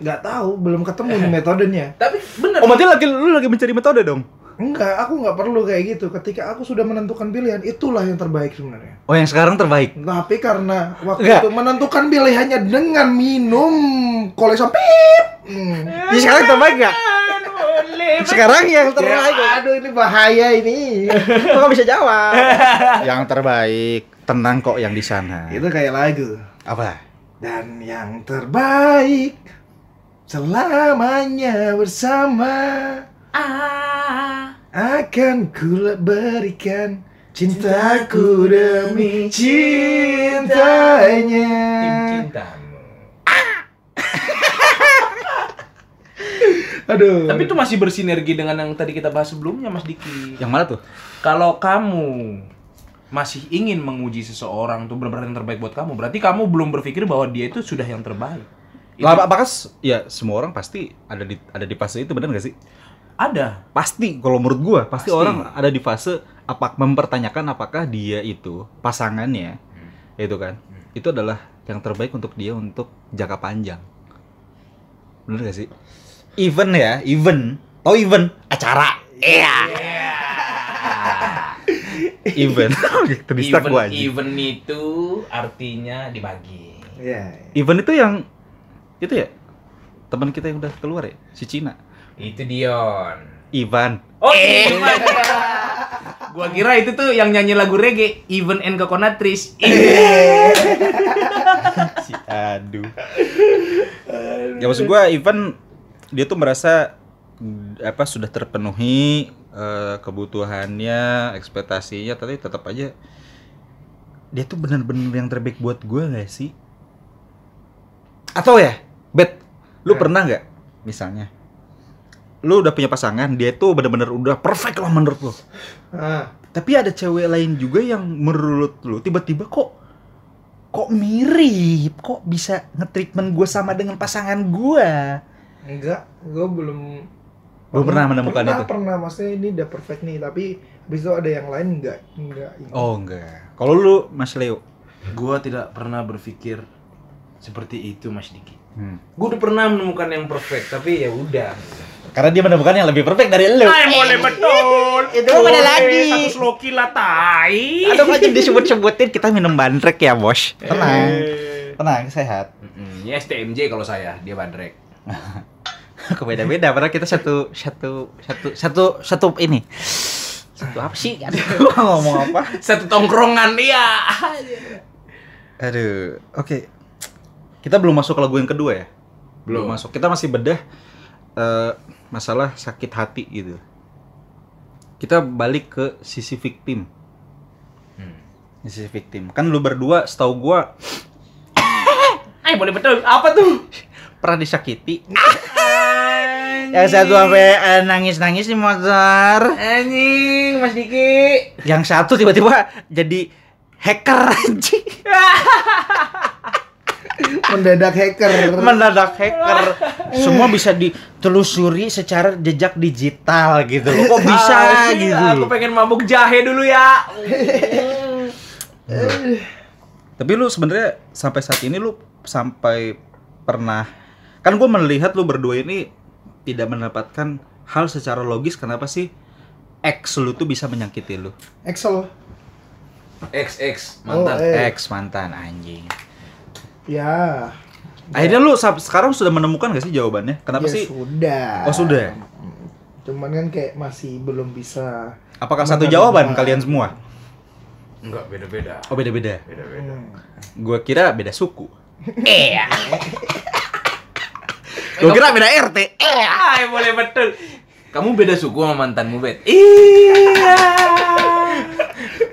Nggak 0.00 0.20
tahu, 0.20 0.50
belum 0.60 0.80
ketemu 0.84 1.12
nih 1.16 1.30
metodenya. 1.40 1.86
Tapi 1.96 2.20
bener. 2.40 2.60
Oh, 2.60 2.68
berarti 2.68 2.84
lagi 2.88 3.04
lu 3.08 3.32
lagi 3.32 3.48
mencari 3.48 3.72
metode 3.72 4.00
dong. 4.04 4.39
Enggak, 4.60 5.08
aku 5.08 5.24
nggak 5.24 5.36
perlu 5.40 5.64
kayak 5.64 5.82
gitu. 5.96 6.12
Ketika 6.12 6.52
aku 6.52 6.68
sudah 6.68 6.84
menentukan 6.84 7.32
pilihan, 7.32 7.64
itulah 7.64 8.04
yang 8.04 8.20
terbaik 8.20 8.52
sebenarnya. 8.52 9.00
Oh, 9.08 9.16
yang 9.16 9.24
sekarang 9.24 9.56
terbaik. 9.56 9.96
Tapi 9.96 10.36
karena 10.36 11.00
waktu 11.00 11.24
Enggak. 11.24 11.40
itu 11.40 11.48
menentukan 11.48 12.04
pilihannya 12.12 12.58
dengan 12.68 13.08
minum 13.08 13.74
kolesom 14.36 14.68
pip. 14.68 15.24
Hmm. 15.48 15.88
Ya, 15.88 16.18
sekarang 16.20 16.44
terbaik 16.44 16.74
gak? 16.76 16.96
Sekarang 18.28 18.64
yang 18.68 18.92
terbaik. 18.92 19.32
Ya, 19.32 19.48
aduh 19.64 19.74
ini 19.80 19.88
bahaya 19.96 20.46
ini. 20.52 21.08
Gak 21.08 21.70
bisa 21.72 21.84
jawab. 21.88 22.36
yang 23.08 23.24
terbaik. 23.24 24.12
Tenang 24.28 24.60
kok 24.60 24.76
yang 24.76 24.92
di 24.92 25.00
sana. 25.00 25.48
itu 25.48 25.64
kayak 25.72 25.90
lagu. 25.96 26.36
Apa? 26.68 27.00
Dan 27.40 27.80
yang 27.80 28.20
terbaik 28.28 29.40
selamanya 30.28 31.74
bersama 31.74 32.54
Ah. 33.30 34.58
akan 34.70 35.50
ku 35.54 35.82
berikan 35.98 37.02
cintaku 37.30 38.50
demi 38.50 39.30
cintanya. 39.30 40.50
Tim 41.30 41.94
cintamu. 42.10 42.78
Aduh. 46.90 47.30
Tapi 47.30 47.42
itu 47.46 47.54
masih 47.54 47.78
bersinergi 47.78 48.34
dengan 48.34 48.58
yang 48.58 48.74
tadi 48.74 48.90
kita 48.90 49.14
bahas 49.14 49.30
sebelumnya, 49.30 49.70
Mas 49.70 49.86
Diki. 49.86 50.34
Yang 50.42 50.50
mana 50.50 50.64
tuh? 50.66 50.82
Kalau 51.22 51.62
kamu 51.62 52.42
masih 53.10 53.46
ingin 53.50 53.82
menguji 53.82 54.22
seseorang 54.22 54.86
tuh 54.86 54.94
benar-benar 54.98 55.26
yang 55.30 55.38
terbaik 55.38 55.58
buat 55.58 55.74
kamu, 55.74 55.98
berarti 55.98 56.18
kamu 56.22 56.46
belum 56.46 56.70
berpikir 56.74 57.06
bahwa 57.06 57.26
dia 57.30 57.46
itu 57.50 57.62
sudah 57.62 57.86
yang 57.86 58.02
terbaik. 58.02 58.42
Itu 58.98 59.06
Lah, 59.06 59.16
apakah 59.16 59.46
ya 59.80 60.06
semua 60.10 60.38
orang 60.42 60.52
pasti 60.52 60.92
ada 61.08 61.24
di 61.24 61.38
ada 61.54 61.64
di 61.64 61.74
fase 61.78 62.04
itu 62.04 62.12
benar 62.12 62.30
gak 62.36 62.44
sih? 62.50 62.54
Ada. 63.20 63.68
Pasti 63.76 64.16
kalau 64.16 64.40
menurut 64.40 64.60
gua 64.64 64.80
pasti, 64.88 65.12
Pasti. 65.12 65.20
orang 65.20 65.52
ada 65.52 65.68
di 65.68 65.76
fase 65.76 66.24
apa 66.48 66.72
mempertanyakan 66.74 67.52
apakah 67.52 67.84
dia 67.86 68.24
itu 68.24 68.66
pasangannya 68.82 69.60
itu 70.18 70.34
kan 70.34 70.58
itu 70.90 71.06
adalah 71.14 71.38
yang 71.68 71.78
terbaik 71.78 72.10
untuk 72.10 72.34
dia 72.34 72.56
untuk 72.56 72.90
jangka 73.12 73.38
panjang. 73.38 73.78
Bener 75.28 75.46
gak 75.46 75.54
sih? 75.54 75.68
Event 76.34 76.72
ya, 76.74 76.92
event. 77.06 77.60
Tahu 77.86 77.94
event? 77.94 78.26
Acara. 78.50 78.98
Iya. 79.22 79.56
event. 82.44 82.74
Terdistract 83.28 83.70
gua 83.70 83.86
Event, 83.86 83.94
aja. 83.94 84.02
event 84.02 84.32
itu 84.34 84.82
artinya 85.30 85.98
dibagi. 86.10 86.82
Ya. 86.98 87.38
Event 87.54 87.80
itu 87.80 87.92
yang 87.94 88.12
itu 89.00 89.14
ya 89.16 89.28
teman 90.10 90.28
kita 90.28 90.50
yang 90.50 90.60
udah 90.60 90.74
keluar 90.82 91.06
ya 91.06 91.16
si 91.32 91.46
Cina 91.48 91.72
Itu 92.20 92.44
Dion. 92.44 93.16
Ivan. 93.50 94.04
Oh, 94.20 94.36
Ivan. 94.36 95.00
Gua 96.30 96.46
kira 96.54 96.78
itu 96.78 96.94
tuh 96.94 97.10
yang 97.10 97.34
nyanyi 97.34 97.58
lagu 97.58 97.74
reggae, 97.74 98.22
Even 98.30 98.62
and 98.62 98.78
Coconut 98.78 99.18
Trees. 99.18 99.56
si 102.06 102.12
aduh 102.26 102.86
ya 104.58 104.64
maksud 104.66 104.86
gua 104.86 105.10
Ivan 105.10 105.54
dia 106.10 106.26
tuh 106.26 106.38
merasa 106.38 106.98
apa 107.80 108.04
sudah 108.04 108.28
terpenuhi 108.28 109.32
eh, 109.32 109.96
kebutuhannya 110.04 111.32
ekspektasinya 111.38 112.14
tapi 112.18 112.36
tetap 112.36 112.62
aja 112.68 112.92
dia 114.30 114.44
tuh 114.46 114.58
benar-benar 114.60 115.10
yang 115.10 115.26
terbaik 115.26 115.58
buat 115.58 115.82
gua 115.82 116.06
gak 116.06 116.30
sih? 116.30 116.54
Atau 118.30 118.62
ya? 118.62 118.78
Bet 119.10 119.42
lu 119.82 119.98
pernah 119.98 120.22
nggak 120.22 120.46
misalnya 120.86 121.34
lu 122.40 122.64
udah 122.64 122.72
punya 122.72 122.88
pasangan 122.88 123.28
dia 123.36 123.52
tuh 123.52 123.76
benar-benar 123.76 124.08
udah 124.08 124.36
perfect 124.40 124.80
lah 124.80 124.88
menurut 124.88 125.20
lu 125.20 125.32
Ah, 125.92 126.32
tapi 126.50 126.74
ada 126.78 126.90
cewek 126.90 127.28
lain 127.28 127.60
juga 127.60 127.84
yang 127.84 128.00
menurut 128.00 128.80
lu 128.86 128.98
tiba-tiba 129.04 129.44
kok 129.46 129.76
kok 130.70 130.88
mirip 130.88 131.98
kok 132.00 132.22
bisa 132.24 132.70
nge-treatment 132.78 133.34
gue 133.34 133.46
sama 133.46 133.74
dengan 133.74 133.98
pasangan 133.98 134.38
gue 134.48 134.90
enggak, 135.66 136.08
gue 136.24 136.46
belum 136.46 136.80
Belum 137.70 137.86
pernah 137.86 138.10
menemukan 138.10 138.42
pernah, 138.42 138.58
itu? 138.58 138.64
Pernah, 138.66 138.94
maksudnya 138.98 139.30
ini 139.38 139.46
udah 139.54 139.68
perfect 139.70 140.02
nih, 140.02 140.18
tapi 140.18 140.58
habis 140.58 141.00
itu 141.06 141.12
ada 141.14 141.30
yang 141.30 141.46
lain 141.46 141.68
enggak, 141.78 141.98
enggak. 142.18 142.50
oh 142.74 142.98
enggak 142.98 143.54
kalau 143.54 143.74
lu 143.78 143.96
mas 144.10 144.34
Leo 144.34 144.58
Gua 145.16 145.40
tidak 145.40 145.72
pernah 145.72 146.04
berpikir 146.04 146.60
seperti 147.40 147.80
itu, 147.88 148.12
Mas 148.12 148.28
Diki. 148.28 148.52
hmm. 148.76 149.16
Gua 149.16 149.32
udah 149.32 149.40
pernah 149.40 149.64
menemukan 149.72 150.08
yang 150.12 150.28
perfect, 150.28 150.68
tapi 150.68 151.00
ya 151.00 151.08
udah. 151.08 151.56
Karena 152.10 152.28
dia 152.28 152.42
menemukan 152.42 152.72
yang 152.72 152.86
lebih 152.86 153.02
perfect 153.02 153.28
dari 153.28 153.46
lu 153.48 153.62
Ay, 153.62 153.86
boleh 153.88 154.18
betul. 154.18 155.02
Itu 155.12 155.30
mana 155.36 155.60
lagi? 155.60 156.06
Satu 156.08 156.30
sloki 156.32 156.70
lah 156.70 156.90
tai. 156.90 157.86
aduh 157.86 158.06
aja 158.06 158.26
disebut-sebutin 158.32 159.08
kita 159.08 159.28
minum 159.28 159.52
bandrek 159.52 159.96
ya 159.96 160.12
bos 160.12 160.54
tenang 160.56 161.06
Eh. 161.08 161.72
tenang 161.74 162.06
sehat 162.06 162.50
Ini 163.00 163.16
STMJ 163.16 163.66
kalau 163.66 163.82
saya, 163.82 164.18
dia 164.20 164.34
bandrek. 164.34 164.74
beda-beda 166.20 166.70
padahal 166.70 166.88
kita 166.88 167.04
satu 167.04 167.48
satu 167.50 168.10
satu 168.18 168.48
satu 168.52 168.84
satu 169.00 169.26
ini 169.38 169.62
satu 170.52 170.76
apa 170.76 170.92
sih 170.92 171.16
aduh 171.18 171.40
ngomong 171.76 172.16
apa 172.28 172.58
Satu 172.58 172.84
tongkrongan 172.84 173.54
dia. 173.54 173.80
Aduh, 175.58 176.18
oke. 176.32 176.68
Kita 177.60 177.76
belum 177.76 177.92
masuk 177.94 178.16
ke 178.16 178.20
lagu 178.20 178.36
yang 178.36 178.48
kedua 178.48 178.72
ya? 178.74 178.86
Belum. 179.44 179.68
masuk. 179.68 179.92
Kita 179.92 180.08
masih 180.08 180.28
bedah 180.28 180.56
eh, 181.34 181.70
masalah 182.10 182.54
sakit 182.58 182.90
hati 182.90 183.24
gitu. 183.30 183.56
Kita 185.00 185.24
balik 185.24 185.72
ke 185.72 185.84
sisi 186.04 186.36
victim. 186.36 186.84
Hmm. 187.96 188.18
Sisi 188.66 188.90
victim. 188.90 189.32
Kan 189.32 189.48
lu 189.48 189.62
berdua 189.62 190.04
setahu 190.04 190.36
gua 190.36 190.76
Ay, 192.44 192.54
boleh 192.60 192.74
betul. 192.74 193.00
Apa 193.06 193.32
tuh? 193.32 193.64
pernah 194.20 194.36
disakiti. 194.36 195.06
Yang 196.70 196.94
satu 196.94 197.18
sampai 197.18 197.50
eh, 197.58 197.82
nangis-nangis 197.82 198.46
di 198.46 198.54
motor. 198.54 199.58
Anjing, 199.58 200.62
Mas 200.62 200.70
Diki. 200.70 201.50
Yang 201.66 201.90
satu 201.90 202.14
tiba-tiba 202.14 202.70
jadi 202.86 203.26
hacker 203.74 204.20
anjing. 204.30 204.86
Mendadak 207.50 207.92
hacker. 207.92 208.54
mendadak 208.56 209.12
hacker 209.14 209.58
semua 210.12 210.46
bisa 210.46 210.70
ditelusuri 210.70 211.86
secara 211.86 212.32
jejak 212.34 212.74
digital 212.74 213.64
gitu 213.64 213.86
loh 213.86 214.04
kok 214.08 214.22
bisa 214.22 214.56
Anjing, 214.88 215.10
gitu 215.10 215.26
Aku 215.36 215.44
pengen 215.46 215.70
mabuk 215.70 216.02
jahe 216.04 216.40
dulu 216.40 216.62
ya. 216.62 217.04
tapi 220.14 220.32
lu 220.32 220.46
sebenarnya 220.46 221.00
sampai 221.10 221.40
saat 221.40 221.60
ini 221.60 221.76
lu 221.76 221.96
sampai 222.22 222.96
pernah 223.42 223.88
kan 224.40 224.54
gue 224.54 224.68
melihat 224.70 225.12
lu 225.12 225.24
berdua 225.24 225.58
ini 225.58 225.88
tidak 226.42 226.68
mendapatkan 226.68 227.40
hal 227.66 227.84
secara 227.86 228.20
logis 228.20 228.54
kenapa 228.54 228.84
sih 228.84 229.08
ex 229.80 230.16
lu 230.16 230.32
tuh 230.32 230.44
bisa 230.44 230.66
menyakiti 230.66 231.16
lu 231.16 231.32
Excel. 231.62 232.04
XX 233.30 233.76
Oh, 234.02 234.16
mantan. 234.16 234.36
eh. 234.38 234.64
ex 234.66 234.88
mantan 234.88 235.30
anjing 235.30 235.84
Ya. 236.90 237.46
akhirnya 238.10 238.42
lu 238.42 238.50
sekarang 238.58 239.14
sudah 239.14 239.30
menemukan 239.30 239.70
gak 239.70 239.86
sih 239.86 239.94
jawabannya 239.94 240.42
kenapa 240.42 240.66
ya 240.66 240.72
sih 240.72 240.84
sudah. 240.84 241.62
Oh, 241.62 241.70
sudah? 241.70 242.10
Cuman 243.00 243.30
kan 243.30 243.46
kayak 243.48 243.72
masih 243.74 244.18
belum 244.18 244.50
bisa. 244.50 245.14
apakah 245.38 245.62
satu 245.62 245.86
jawaban 245.86 246.34
kalian 246.34 246.58
semua 246.58 246.98
Enggak, 248.00 248.26
beda-beda. 248.26 248.82
oh 248.88 248.96
beda-beda 248.96 249.38
Beda-beda. 249.44 249.92
Hmm. 249.92 250.10
gue 250.56 250.78
kira 250.82 251.12
beda 251.12 251.30
suku 251.30 251.70
Iya. 252.26 252.66
gue 254.98 255.10
kira 255.10 255.30
beda 255.30 255.46
RT 255.70 255.78
Ay, 255.96 256.66
boleh 256.66 256.92
betul. 256.92 257.28
Kamu 257.90 258.14
beda 258.14 258.34
suku 258.34 258.54
sama 258.56 258.74
mantanmu, 258.80 259.18
Bet? 259.18 259.42
Iya. 259.42 260.54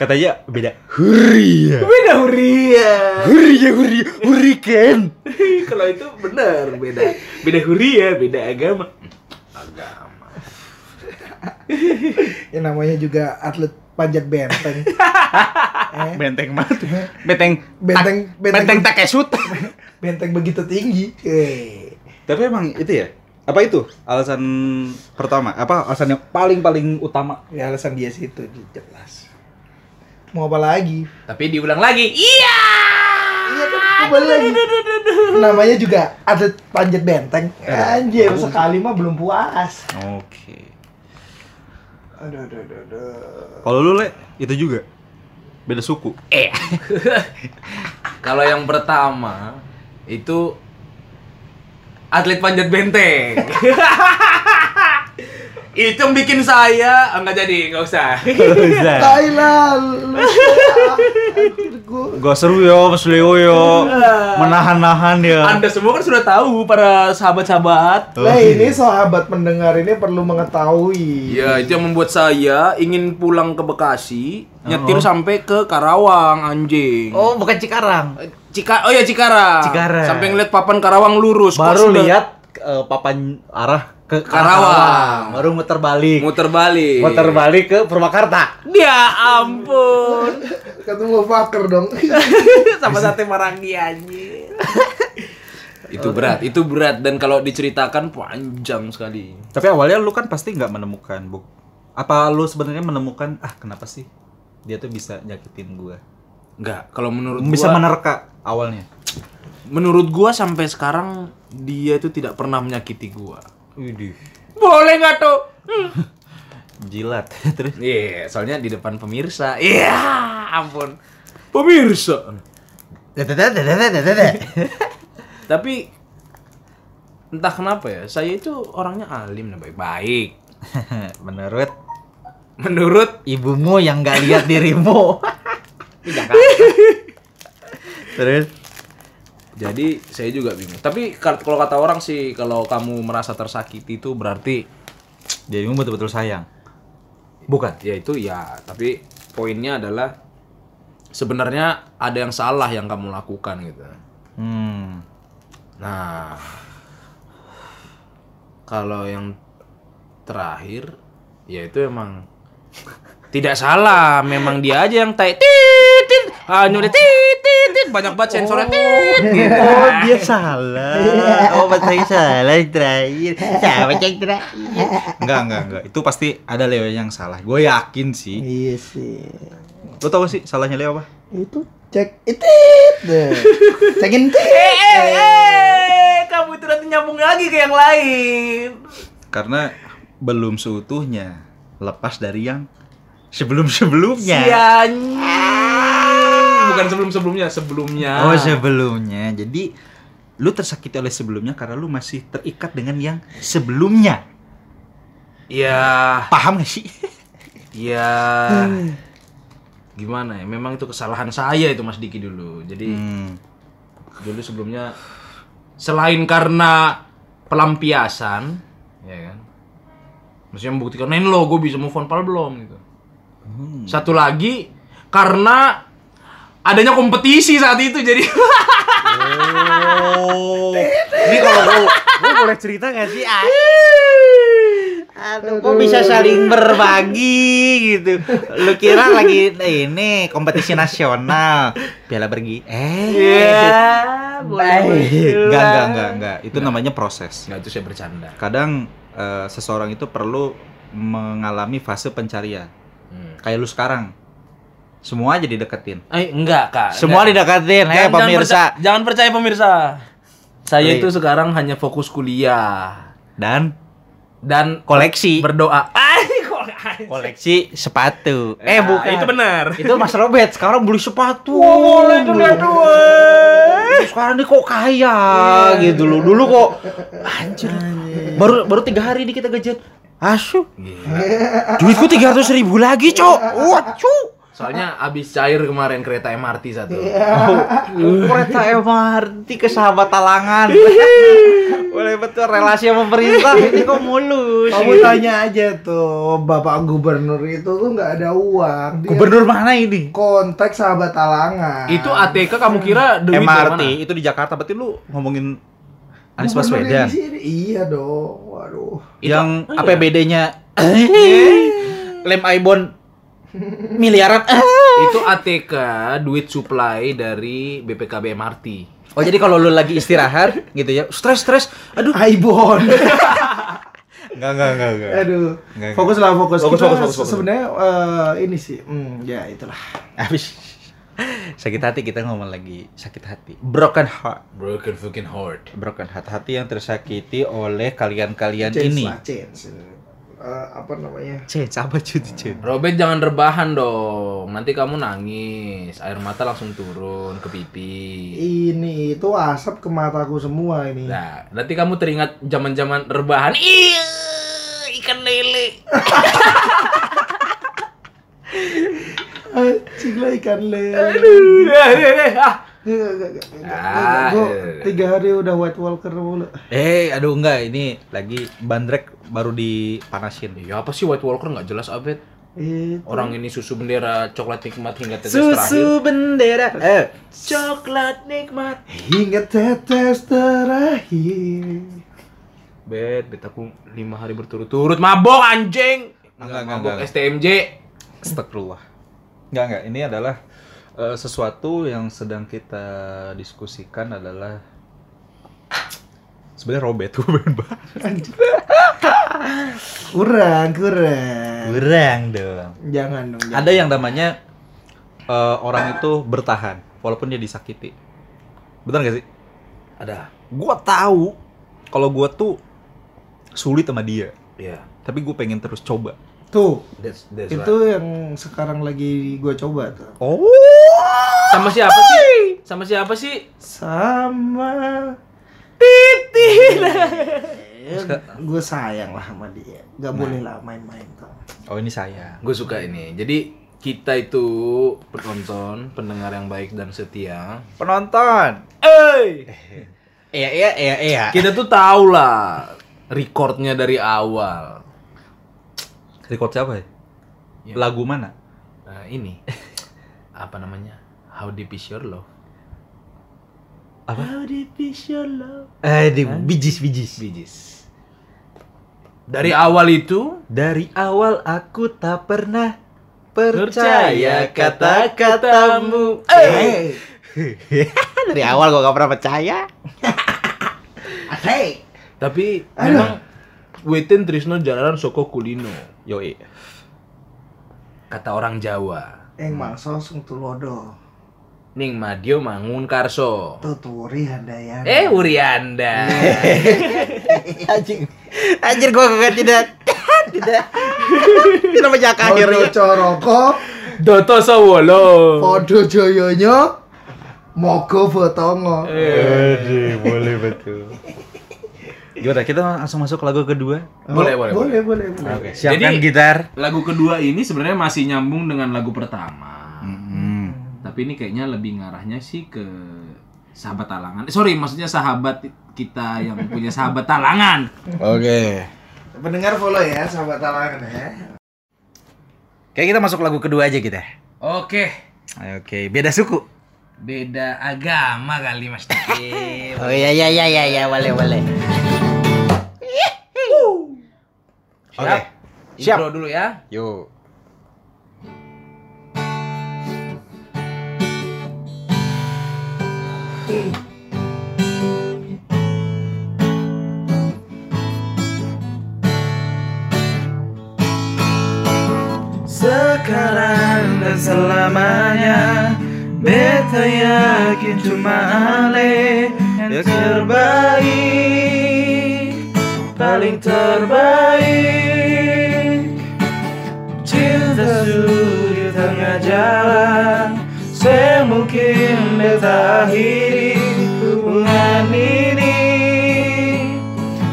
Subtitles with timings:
[0.00, 2.92] katanya beda huria Beda huria.
[3.28, 4.98] huria huria huriken
[5.68, 7.14] Kalau itu benar, beda.
[7.40, 8.90] Beda huria, beda agama.
[9.52, 10.26] Agama.
[12.50, 14.82] Ya namanya juga atlet panjat benteng.
[14.82, 16.78] eh, benteng banget
[17.22, 19.28] benteng Benteng tak- benteng takesut
[19.98, 21.12] benteng begitu tinggi.
[21.22, 21.94] Eh.
[22.24, 23.10] tapi emang itu ya
[23.42, 24.40] apa itu alasan
[25.12, 29.19] pertama apa alasan yang paling paling utama Ya alasan dia sih itu jelas.
[30.30, 31.02] Mau apa lagi?
[31.26, 32.06] Tapi diulang lagi.
[32.06, 32.60] Iya.
[33.50, 34.48] Iya kan kembali lagi.
[35.42, 37.50] Namanya juga atlet panjat benteng.
[37.66, 39.84] Anjir, sekali mah belum puas.
[39.98, 40.58] oke
[42.20, 43.64] Aduh, aduh, aduh, aduh.
[43.64, 44.84] kalau lu le itu juga
[45.64, 46.52] beda suku Eh.
[48.26, 49.56] Kalau yang pertama
[50.04, 50.52] itu
[52.12, 53.40] atlet panjat benteng.
[55.70, 58.18] Itu yang bikin saya enggak jadi, enggak usah.
[58.98, 60.18] Thailand.
[62.18, 63.86] Gak seru yo, Mas Leo yo.
[64.42, 65.46] Menahan-nahan ya.
[65.46, 68.18] Anda semua kan sudah tahu para sahabat-sahabat.
[68.18, 71.38] Nah ini sahabat pendengar ini perlu mengetahui.
[71.38, 77.14] Ya, itu yang membuat saya ingin pulang ke Bekasi, nyetir sampai ke Karawang, anjing.
[77.14, 78.18] Oh, bukan Cikarang.
[78.50, 79.70] Cika, oh ya Cikarang.
[79.70, 80.02] Cikarang.
[80.02, 81.54] Sampai ngeliat papan Karawang lurus.
[81.54, 85.30] Baru lihat eh, papan arah ke Karawang.
[85.38, 86.18] Baru muter balik.
[86.26, 86.98] muter balik.
[86.98, 88.58] Muter balik ke Purwakarta.
[88.74, 90.42] Ya ampun.
[90.86, 91.86] Ketemu Fakir dong.
[92.82, 94.50] Sama sate marangi anjing.
[95.94, 99.34] itu berat, itu berat dan kalau diceritakan panjang sekali.
[99.54, 101.42] Tapi awalnya lu kan pasti nggak menemukan, Bu.
[101.94, 104.06] Apa lu sebenarnya menemukan ah kenapa sih
[104.66, 105.98] dia tuh bisa nyakitin gua?
[106.58, 108.84] Enggak, kalau menurut Bisa gua, menerka awalnya.
[109.70, 113.59] menurut gua sampai sekarang dia itu tidak pernah menyakiti gua.
[113.80, 114.12] Widih.
[114.60, 115.38] Boleh nggak tuh?
[116.84, 117.32] Jilat.
[117.56, 119.56] Terus Iya, soalnya di depan pemirsa.
[119.56, 119.96] Iya,
[120.52, 121.00] ampun.
[121.48, 122.36] Pemirsa.
[125.50, 125.74] Tapi
[127.30, 130.36] entah kenapa ya, saya itu orangnya alim dan baik-baik.
[131.26, 131.90] Menurut
[132.60, 135.16] Menurut ibumu yang nggak lihat dirimu.
[138.20, 138.52] Terus
[139.60, 140.80] jadi saya juga bingung.
[140.80, 144.64] Tapi kalau kata orang sih kalau kamu merasa tersakiti itu berarti
[145.44, 146.48] dirimu betul-betul sayang.
[147.44, 147.76] Bukan.
[147.84, 149.04] ya itu ya, tapi
[149.36, 150.16] poinnya adalah
[151.12, 153.82] sebenarnya ada yang salah yang kamu lakukan gitu.
[154.40, 155.02] Hmm.
[155.82, 156.38] Nah,
[158.64, 159.36] kalau yang
[160.24, 160.94] terakhir,
[161.50, 162.24] ya itu emang
[163.34, 167.19] tidak salah, memang dia aja yang tai tit tit, ah tit tit,
[167.90, 169.22] banyak banget sensornya tit.
[169.34, 169.60] gitu.
[169.60, 170.94] Oh, dia salah.
[171.58, 173.32] Oh, pas saya salah yang terakhir.
[173.36, 174.86] Siapa yang terakhir?
[175.18, 175.82] Enggak, enggak, enggak.
[175.90, 177.42] Itu pasti ada Leo yang salah.
[177.42, 178.38] Gue yakin sih.
[178.38, 179.20] Iya sih.
[180.00, 181.04] Lo tau gak sih salahnya Leo apa?
[181.30, 183.34] Itu cek itit deh.
[184.00, 184.40] Cekin tit.
[184.40, 188.68] Eh, eh, eh, kamu itu nanti nyambung lagi ke yang lain.
[189.28, 189.74] Karena
[190.18, 191.42] belum seutuhnya
[191.78, 192.70] lepas dari yang
[193.30, 194.38] sebelum-sebelumnya.
[194.46, 194.92] Sian.
[196.70, 198.12] Bukan sebelum-sebelumnya, sebelumnya.
[198.24, 199.34] Oh, sebelumnya.
[199.34, 199.72] Jadi
[200.40, 204.24] lu tersakiti oleh sebelumnya karena lu masih terikat dengan yang sebelumnya.
[205.50, 206.86] Ya, Paham gak sih?
[207.90, 208.08] ya.
[209.98, 210.44] Gimana ya?
[210.46, 212.62] Memang itu kesalahan saya itu Mas Diki dulu.
[212.64, 213.34] Jadi Hmm.
[214.22, 214.94] dulu sebelumnya
[215.74, 217.04] selain karena
[217.50, 218.42] pelampiasan,
[219.04, 219.38] ya kan.
[220.50, 222.78] Maksudnya membuktikan, "Nen lo, gue bisa move on pal belum?" gitu.
[223.84, 224.70] Satu lagi
[225.10, 225.82] karena
[226.60, 228.22] adanya kompetisi saat itu jadi
[230.20, 230.72] Oh.
[230.74, 231.88] Ini kalau gua,
[232.20, 233.24] gua boleh cerita gak sih?
[233.26, 233.44] Ah.
[235.20, 237.52] Aduh, kok bisa saling berbagi
[237.92, 238.24] gitu.
[238.56, 241.76] Lu kira lagi ini kompetisi nasional,
[242.08, 242.64] piala pergi.
[242.64, 244.80] Eh, ya enggak
[245.44, 246.36] enggak enggak enggak.
[246.40, 247.52] Itu namanya proses.
[247.52, 248.28] Nggak itu saya bercanda.
[248.40, 250.56] Kadang eh, seseorang itu perlu
[250.96, 252.72] mengalami fase pencarian.
[253.12, 253.36] Hmm.
[253.44, 254.16] Kayak lu sekarang.
[255.00, 256.04] Semua aja dideketin.
[256.06, 256.90] Eh, enggak, Kak.
[256.92, 257.42] Semua Enggak.
[257.42, 258.44] dideketin, eh Jangan- jangan pemirsa.
[258.60, 259.70] perca- Jangan percaya pemirsa.
[260.62, 260.98] Saya Iya.
[260.98, 263.72] itu sekarang hanya fokus kuliah Dan
[264.38, 265.40] dan koleksi.
[265.40, 265.88] berdoa.
[265.90, 266.62] Ay, kok
[267.06, 268.54] koleksi sepatu.
[268.56, 269.08] Eh, bukan.
[269.10, 269.64] Itu benar.
[269.74, 271.58] Itu Mas Robert sekarang beli sepatu.
[272.06, 272.84] lihat tuh.
[273.90, 275.16] Terus Sekarang nih kok kaya
[275.78, 276.20] gitu loh.
[276.20, 276.68] Dulu kok
[277.20, 277.72] anjir.
[278.36, 279.80] Baru baru tiga hari nih kita gajian.
[280.18, 280.68] Asu.
[281.78, 283.38] Duitku tiga ratus ribu lagi, cok.
[283.58, 284.39] Wah, cuk.
[284.60, 287.00] Soalnya abis cair kemarin kereta MRT satu.
[287.00, 290.68] Oh, kereta MRT ke sahabat talangan.
[291.88, 294.68] Boleh betul relasi sama pemerintah ini kok mulus.
[294.68, 298.90] Kamu tanya aja tuh, Bapak Gubernur itu tuh nggak ada uang.
[299.00, 300.12] Dia Gubernur mana ini?
[300.12, 301.88] kontak sahabat talangan.
[301.88, 304.04] Itu ATK kamu kira duit dari MRT mana?
[304.04, 305.56] itu di Jakarta berarti lu ngomongin
[306.36, 307.08] Anies Baswedan.
[307.40, 308.52] Iya dong.
[308.52, 309.00] Waduh.
[309.24, 309.80] yang oh iya.
[309.80, 310.42] APBD-nya
[312.28, 312.99] lem Aibon
[313.92, 314.42] miliaran
[315.02, 315.72] Itu ATK
[316.20, 318.66] duit supply dari BPKB MRT.
[319.10, 322.78] oh jadi kalau lu lagi istirahat gitu ya stres stres aduh Aibon.
[324.30, 325.48] enggak enggak enggak enggak Aduh.
[325.74, 326.60] Enggak, Fokus lah fokus.
[326.60, 327.28] Fokus, Kita fokus, fokus, fokus.
[327.28, 328.78] Sebenarnya eh, ini sih.
[328.80, 329.78] Hmm, ya itulah.
[330.14, 330.54] habis
[331.52, 335.68] sakit hati kita ngomong lagi sakit hati broken heart Broken fucking heart.
[335.74, 339.68] broken heart hati yang tersakiti oleh kalian-kalian ini lah, change.
[340.40, 341.44] Eh, apa namanya?
[341.52, 344.56] Change apa cuti change Robert jangan rebahan dong.
[344.56, 348.40] Nanti kamu nangis, air mata langsung turun ke pipi.
[348.72, 351.12] Ini itu asap ke mataku semua ini.
[351.12, 353.52] Nah, nanti kamu teringat zaman-zaman rebahan.
[353.52, 354.04] Iya,
[355.04, 355.76] ikan lele.
[359.60, 360.96] Anjing lah ikan lele.
[360.96, 362.32] Aduh, ya, ya.
[362.40, 362.69] Ah.
[362.80, 363.46] Enggak, enggak, enggak.
[363.68, 364.82] Ah, iya, iya.
[364.82, 366.46] tiga hari udah White Walker mulu.
[366.68, 370.56] Eh, aduh enggak, ini lagi bandrek baru dipanasin.
[370.58, 372.16] Ya apa sih White Walker nggak jelas Abed?
[372.50, 373.04] Itu.
[373.06, 375.60] Orang ini susu bendera coklat nikmat hingga tetes terakhir.
[375.60, 376.68] Susu bendera.
[376.74, 378.82] Eh, Coklat nikmat.
[379.06, 381.84] hingga tetes terakhir.
[382.82, 386.10] Bet, bet aku lima hari berturut-turut mabok anjing.
[386.40, 387.06] Enggak, enggak, mabok enggak.
[387.06, 387.46] STMJ.
[388.18, 388.82] Astagfirullah.
[389.54, 389.82] Enggak, enggak.
[389.86, 390.34] Ini adalah
[390.96, 392.84] eh, sesuatu yang sedang kita
[393.34, 394.58] diskusikan adalah
[396.54, 397.52] sebenarnya Robert Ruben
[398.06, 398.36] Anjing.
[400.12, 401.64] kurang, kurang.
[401.72, 402.70] Kurang dong.
[402.90, 403.42] Jangan dong.
[403.46, 403.58] jangan.
[403.58, 404.26] Ada yang namanya
[405.22, 407.94] eh, orang itu bertahan walaupun dia disakiti.
[408.82, 409.26] Betul gak sih?
[409.96, 410.28] Ada.
[410.50, 411.36] Gua tahu
[411.88, 412.56] kalau gua tuh
[413.50, 414.78] sulit sama dia, Iya.
[415.02, 416.14] tapi gue pengen terus coba.
[416.50, 420.10] Tuh, That's, that's itu yang sekarang lagi gua coba tuh.
[420.18, 420.42] Oh.
[421.54, 422.58] Sama siapa sih?
[422.66, 423.46] Sama siapa sih?
[423.58, 424.70] Sama
[425.78, 426.82] Titil.
[428.46, 429.82] gue sayang lah sama dia.
[429.98, 431.30] Gak boleh lah main-main tuh.
[431.70, 432.38] Oh ini saya.
[432.42, 433.14] Gue suka ini.
[433.14, 434.46] Jadi kita itu
[435.10, 437.64] penonton, pendengar yang baik dan setia.
[437.80, 438.62] Penonton.
[438.84, 439.48] Eh,
[440.30, 441.24] Iya iya iya iya.
[441.34, 442.70] kita tuh tahu lah
[443.10, 444.86] recordnya dari awal.
[446.30, 446.84] Record siapa ya?
[447.66, 447.74] Ya.
[447.74, 448.30] Lagu mana?
[448.86, 449.42] Nah, ini
[450.46, 450.94] apa namanya?
[451.34, 452.28] How deep is your love?
[454.06, 454.22] Apa?
[454.22, 455.66] How deep is your love?
[455.82, 457.18] Eh di bijis bijis.
[457.18, 457.54] Bijis.
[459.30, 462.78] Dari awal itu Dari awal aku tak pernah
[463.34, 466.26] percaya kata-katamu.
[466.26, 466.94] Eh.
[468.30, 469.58] Dari awal gua gak pernah percaya.
[471.40, 471.80] Hey.
[472.20, 473.29] Tapi memang
[473.84, 475.70] Weten Trisno jalanan soko kulino
[476.04, 476.36] Yoi.
[478.10, 479.32] kata orang Jawa.
[479.38, 480.92] Eng mangsos tulodo.
[481.78, 483.62] Ning Madio Mangun Karso.
[483.62, 484.82] Tuturi handayana.
[484.82, 486.10] Eh Urianda.
[487.72, 488.10] Anjing.
[488.58, 489.64] Anjir gua kagak tidak
[490.34, 490.64] tidak
[491.62, 492.68] tidak banyak akhirnya.
[492.74, 493.54] coroko,
[494.02, 495.38] Doto Sawolo.
[495.38, 496.74] podo joyonya,
[497.54, 498.90] mogo botongo.
[498.90, 500.90] Aduh, boleh betul.
[502.20, 503.80] Gimana kita langsung masuk ke lagu kedua?
[504.04, 505.32] Boleh, boleh, boleh, boleh, boleh.
[505.40, 506.36] Oke, siapkan Jadi- gitar.
[506.54, 509.80] Lagu kedua ini sebenarnya masih nyambung dengan lagu pertama.
[509.80, 510.52] Hmm.
[510.84, 512.62] Tapi ini kayaknya lebih ngarahnya sih ke
[513.50, 514.28] sahabat talangan.
[514.28, 517.72] Eh, sorry, maksudnya sahabat kita yang punya sahabat talangan.
[517.98, 518.64] Oke.
[519.20, 521.08] Pendengar follow ya, sahabat talangan ya.
[522.72, 524.00] Kayak kita masuk lagu kedua aja kita.
[524.40, 524.88] Oke,
[525.58, 526.40] Oke, beda suku.
[527.00, 529.72] beda agama kali Mas Diki.
[529.80, 531.12] Oh iya iya iya iya ya, boleh
[535.00, 535.22] boleh.
[535.22, 535.24] Siap.
[535.24, 535.82] Oke.
[535.82, 535.96] Siap.
[535.96, 536.46] Intro dulu ya.
[536.68, 537.08] Yuk.
[552.60, 555.40] Sekarang dan selamanya
[556.20, 558.18] Beta yakin cuma
[558.68, 561.49] Ale Yang terbaik
[563.10, 564.78] Paling terbaik.
[567.02, 570.38] Cinta di tengah jalan
[570.70, 573.58] Semungkin beta akhiri
[573.98, 575.58] hubungan ini.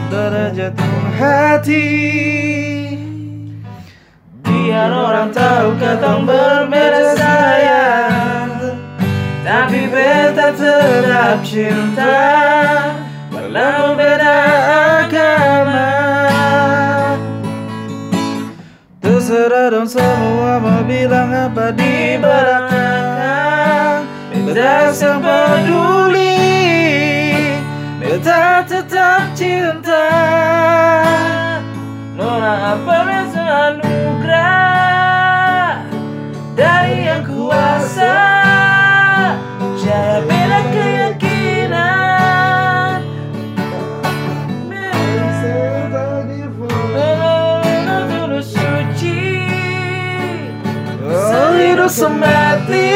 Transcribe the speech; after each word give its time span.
Terjatuh 0.09 1.13
hati. 1.13 1.93
Biar 4.49 4.89
orang 4.89 5.30
tahu 5.30 5.78
katong 5.78 6.25
berbeda 6.25 7.13
sayang. 7.13 8.82
Tapi 9.45 9.93
beta 9.93 10.57
tetap 10.57 11.45
cinta 11.45 12.17
Walau 13.30 13.93
beda 13.93 14.97
Dong 19.28 19.84
semua 19.84 20.55
mau 20.55 20.88
bilang 20.88 21.28
apa 21.36 21.75
di 21.75 22.15
belakang. 22.15 24.07
Beta 24.47 24.95
sang 24.95 25.19
peduli 25.19 26.39
Beta 27.99 28.63
tetap 28.63 29.28
cinta. 29.36 30.07
Nona 32.15 32.80
apa 32.80 33.28
anugerah 33.75 34.63
Dari 36.55 37.11
yang 37.11 37.28
kuasa? 37.28 38.15
Jaya 39.75 40.36
semati 51.89 52.93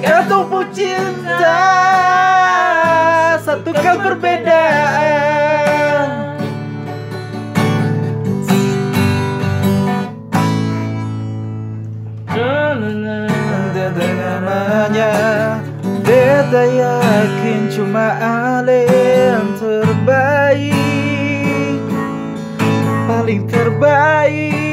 Kau 0.00 0.44
pun 0.48 0.66
cinta 0.72 1.60
Satukan 3.42 3.96
perbedaan. 4.06 5.12
Namanya 13.92 15.12
Beta 16.02 16.64
yakin 16.66 17.70
cuma 17.70 18.16
Ale 18.18 18.86
yang 18.86 19.54
terbaik. 19.58 20.72
Paling 23.06 23.42
terbaik. 23.46 24.71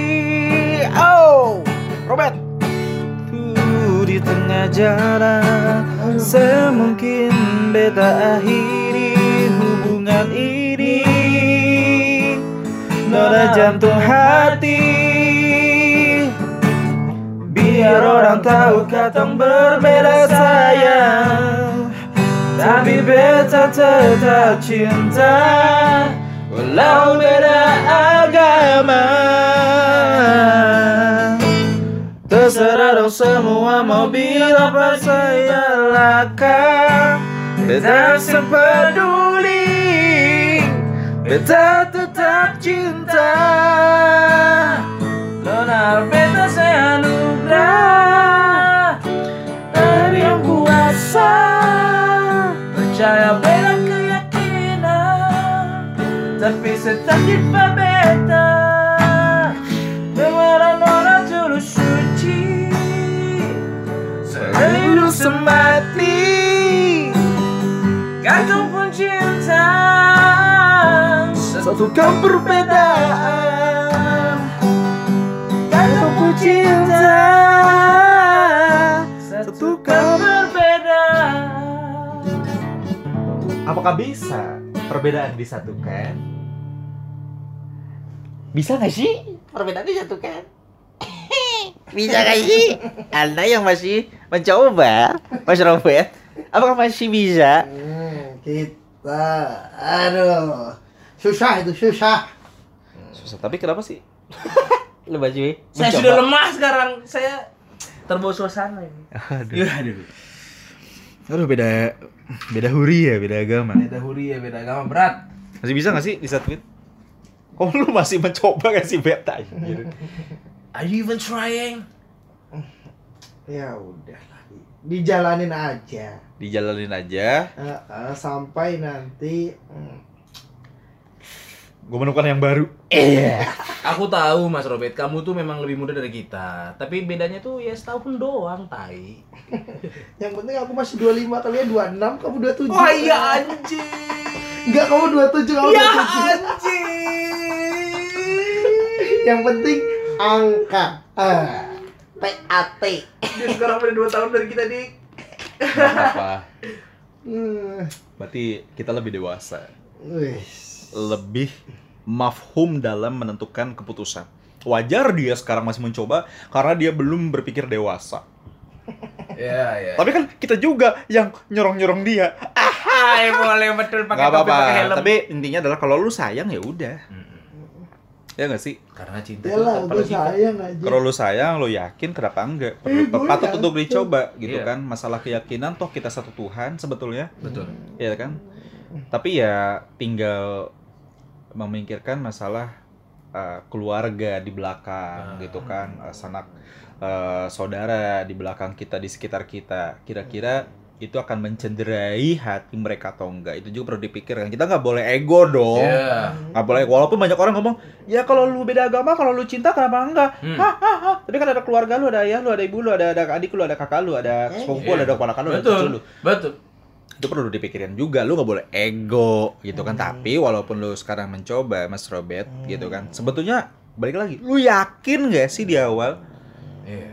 Jalan 4.67 5.87
semungkin 6.19 7.31
beta 7.71 8.41
akhiri 8.41 9.15
hubungan 9.55 10.27
ini. 10.35 11.19
Noda 13.09 13.49
jantung 13.57 13.97
hati 13.97 14.77
Biar 17.49 18.05
orang 18.05 18.37
tahu 18.45 18.85
katong 18.85 19.33
berbeda 19.33 20.29
sayang 20.29 21.89
Tapi 22.53 23.01
beta 23.01 23.65
tetap 23.73 24.61
cinta 24.61 25.41
Walau 26.53 27.17
beda 27.17 27.61
agama 28.21 29.05
Terserah 32.29 32.93
dong 32.93 33.09
semua 33.09 33.81
mau 33.81 34.05
bilang 34.05 34.69
apa 34.69 35.01
saya 35.01 35.89
laka 35.89 37.17
Beta 37.65 38.21
sepeduli 38.21 39.65
Beta 41.25 41.89
tetap 41.89 42.61
cinta. 42.61 43.33
Nona 45.41 46.05
beta 46.09 46.45
saya 46.49 47.01
anugerah. 47.01 48.97
Dari 49.73 50.21
yang 50.21 50.45
kuasa 50.45 51.33
Percaya 52.77 53.41
beda 53.41 53.73
keyakinan. 53.89 55.17
Tapi 56.37 56.77
tetap 56.77 57.17
di 57.25 57.41
beta 57.49 58.58
semati 65.19 66.31
Gantung 68.23 68.71
pun 68.71 68.87
cinta 68.87 69.67
Satukan 71.35 72.23
perbedaan 72.23 74.35
Gantung 75.67 76.13
pun 76.15 76.31
cinta 76.39 77.19
Satukan 79.19 80.03
perbedaan 80.23 81.35
Apakah 83.67 83.99
bisa 83.99 84.63
perbedaan 84.87 85.35
disatukan? 85.35 86.15
Bisa 88.55 88.79
nggak 88.79 88.93
sih 88.95 89.35
perbedaan 89.51 89.85
disatukan? 89.85 90.58
Bisa 91.93 92.17
nggak 92.21 92.39
sih? 92.45 92.65
Anda 93.09 93.43
yang 93.45 93.63
masih 93.65 94.09
mencoba, 94.29 95.17
Mas 95.43 95.61
Robert, 95.61 96.13
apakah 96.53 96.75
masih 96.77 97.09
bisa? 97.09 97.65
Hmm, 97.65 98.37
kita, 98.45 99.25
aduh, 99.77 100.77
susah 101.17 101.65
itu 101.65 101.73
susah. 101.73 102.29
Susah, 103.13 103.37
tapi 103.41 103.57
kenapa 103.57 103.81
sih? 103.81 103.99
Lu 105.09 105.17
baju 105.17 105.41
Saya 105.73 105.89
sudah 105.89 106.21
lemah 106.21 106.47
sekarang. 106.53 106.89
Saya 107.01 107.49
terbawa 108.05 108.33
suasana 108.33 108.85
ini. 108.85 109.03
Aduh. 109.09 109.55
Ya, 109.57 109.69
aduh. 109.81 110.05
Aduh 111.29 111.45
beda 111.45 111.97
beda 112.53 112.69
huri 112.73 113.09
ya, 113.09 113.15
beda 113.17 113.37
agama. 113.41 113.73
Beda 113.73 113.97
huri 114.01 114.33
ya, 114.33 114.37
beda 114.37 114.61
agama 114.61 114.85
berat. 114.85 115.25
Masih 115.61 115.73
bisa 115.73 115.89
gak 115.93 116.05
sih 116.05 116.21
disatuin? 116.21 116.61
Kok 117.57 117.69
lu 117.75 117.89
masih 117.89 118.21
mencoba 118.21 118.69
gak 118.73 118.85
sih 118.85 119.01
beta? 119.01 119.41
Are 120.69 120.85
you 120.85 121.01
even 121.01 121.17
trying? 121.17 121.81
Ya 123.49 123.73
udah, 123.73 124.21
dijalanin 124.85 125.49
aja 125.49 126.21
Dijalanin 126.37 126.93
aja, 126.93 127.49
Eh, 127.51 127.79
eh, 127.81 128.13
sampai 128.13 128.77
nanti. 128.77 129.49
hmm, 129.49 129.97
gue 131.83 131.97
menemukan 131.97 132.21
yang 132.23 132.37
baru. 132.37 132.69
Aku 133.81 134.05
tahu 134.05 134.45
Mas 134.45 134.63
Robert, 134.63 134.93
kamu 134.93 135.19
tuh 135.19 135.33
memang 135.33 135.57
lebih 135.57 135.75
muda 135.75 135.91
dari 135.91 136.13
kita. 136.13 136.77
Tapi 136.77 137.01
bedanya 137.03 137.41
tuh 137.41 137.57
ya 137.57 137.73
setahun 137.73 138.15
doang, 138.15 138.69
tai. 138.69 139.25
Yang 140.21 140.33
penting 140.37 140.55
aku 140.55 140.71
masih 140.71 140.95
25 141.01 141.41
kalian 141.41 141.67
26 141.97 142.21
kamu 142.21 142.35
27. 142.45 142.69
Oh 142.69 142.91
iya 142.93 143.17
anjing. 143.35 143.89
Enggak 144.69 144.85
kamu 144.85 145.05
27 145.33 145.49
kamu 145.49 145.69
Ya 145.73 145.89
27. 145.89 146.05
anjing. 146.29 146.85
Yang 149.25 149.39
penting 149.43 149.77
angka. 150.19 151.07
Ah. 151.15 151.71
TAT. 152.19 152.83
Dia 153.23 153.47
sekarang 153.55 153.79
udah 153.79 153.93
2 153.95 154.11
tahun 154.11 154.29
dari 154.35 154.47
kita, 154.51 154.63
Dik. 154.67 154.89
apa? 155.59 156.43
Hmm. 157.23 157.87
Berarti 158.19 158.63
kita 158.75 158.91
lebih 158.95 159.15
dewasa, 159.15 159.67
Wis. 160.03 160.91
lebih 160.95 161.51
mafhum 162.07 162.79
dalam 162.83 163.19
menentukan 163.19 163.75
keputusan. 163.75 164.27
Wajar 164.67 165.15
dia 165.15 165.35
sekarang 165.39 165.63
masih 165.63 165.83
mencoba 165.87 166.27
karena 166.51 166.75
dia 166.75 166.91
belum 166.91 167.31
berpikir 167.31 167.67
dewasa. 167.67 168.27
Iya, 169.39 169.67
iya. 169.79 169.93
Tapi 169.95 170.09
kan 170.11 170.23
kita 170.35 170.59
juga 170.59 170.99
yang 171.07 171.31
nyorong-nyorong 171.47 172.01
dia. 172.03 172.35
Hai, 172.55 173.31
boleh 173.31 173.71
betul 173.77 174.03
pakai 174.09 174.27
topi 174.27 174.51
pakai 174.51 174.75
helm. 174.83 174.97
Tapi 174.99 175.13
intinya 175.31 175.59
adalah 175.63 175.77
kalau 175.79 175.95
lu 175.95 176.11
sayang 176.11 176.51
ya 176.51 176.59
udah. 176.59 176.97
Ya 178.39 178.47
gak 178.47 178.63
sih? 178.63 178.79
karena 178.95 179.19
cinta 179.19 179.45
Ya 179.45 179.59
itu 179.83 179.99
sayang 180.07 180.55
aja. 180.55 180.79
Kalau 180.79 180.97
lu 180.97 181.11
sayang, 181.11 181.59
lu 181.59 181.67
yakin 181.67 182.15
kenapa 182.15 182.39
enggak? 182.41 182.79
Perlu 182.79 183.03
Eh, 183.03 183.27
patut 183.27 183.51
untuk 183.53 183.75
dicoba 183.75 184.31
gitu 184.39 184.55
Iya. 184.55 184.63
kan. 184.63 184.79
Masalah 184.79 185.19
keyakinan 185.19 185.75
toh 185.75 185.91
kita 185.91 186.07
satu 186.07 186.31
Tuhan 186.31 186.79
sebetulnya. 186.79 187.27
Betul. 187.37 187.67
Iya 187.99 188.15
kan? 188.15 188.39
Tapi 189.11 189.37
ya 189.37 189.83
tinggal 189.95 190.71
memikirkan 191.51 192.17
masalah 192.17 192.79
uh, 193.29 193.59
keluarga 193.67 194.39
di 194.39 194.49
belakang 194.49 195.35
Ah. 195.35 195.37
gitu 195.37 195.59
kan, 195.61 195.99
uh, 195.99 196.13
sanak 196.13 196.47
uh, 196.97 197.45
saudara 197.47 198.23
di 198.23 198.33
belakang 198.33 198.71
kita 198.73 198.95
di 198.95 199.09
sekitar 199.09 199.43
kita. 199.43 199.99
Kira-kira 200.05 200.63
itu 200.99 201.15
akan 201.15 201.39
mencederai 201.39 202.35
hati 202.35 202.75
mereka 202.75 203.15
atau 203.15 203.31
enggak? 203.31 203.63
Itu 203.63 203.71
juga 203.71 203.95
perlu 203.95 204.03
dipikirkan. 204.03 204.51
Kita 204.51 204.67
nggak 204.67 204.83
boleh 204.83 205.03
ego 205.15 205.47
dong. 205.47 205.79
Iya. 205.79 206.35
Nggak 206.51 206.65
boleh. 206.67 206.83
Walaupun 206.83 207.15
banyak 207.15 207.39
orang 207.39 207.53
ngomong, 207.55 207.75
ya 208.03 208.27
kalau 208.27 208.43
lu 208.43 208.67
beda 208.67 208.91
agama, 208.91 209.15
kalau 209.15 209.31
lu 209.31 209.47
cinta 209.47 209.71
kenapa 209.71 210.03
enggak? 210.03 210.29
Hmm. 210.43 210.59
Hah, 210.59 210.73
hah, 210.75 210.97
hah. 210.99 211.15
Tapi 211.23 211.35
kan 211.39 211.47
ada 211.49 211.63
keluarga 211.63 211.95
lu, 211.95 212.11
ada 212.11 212.27
ayah 212.27 212.43
lu, 212.43 212.51
ada 212.51 212.59
ibu 212.59 212.83
lu, 212.83 212.91
ada, 212.91 213.15
ada 213.15 213.23
adik 213.31 213.55
lu, 213.55 213.63
ada 213.63 213.73
kakak 213.73 214.03
lu, 214.03 214.13
ada 214.13 214.51
Eh, 214.51 214.59
sepupu, 214.59 214.91
iya. 214.91 215.01
ada 215.01 215.15
keponakan 215.15 215.41
lu, 215.41 215.49
ada 215.49 215.59
Betul. 215.63 215.73
cucu 215.73 215.87
lu 215.87 215.99
Betul. 216.19 216.51
itu 217.19 217.27
perlu 217.27 217.51
dipikirin 217.51 217.99
juga 217.99 218.23
lu 218.23 218.31
nggak 218.31 218.47
boleh 218.47 218.65
ego 218.71 219.59
gitu 219.59 219.83
kan 219.83 219.91
tapi 219.91 220.39
walaupun 220.39 220.79
lu 220.79 220.95
sekarang 220.95 221.27
mencoba 221.27 221.83
mas 221.85 222.07
Robert 222.07 222.47
gitu 222.63 222.87
kan 222.87 223.11
sebetulnya 223.11 223.75
balik 223.99 224.15
lagi 224.15 224.35
lu 224.39 224.55
yakin 224.55 225.27
gak 225.27 225.51
sih 225.51 225.67
di 225.67 225.75
awal 225.75 226.23
Iya. 226.87 227.11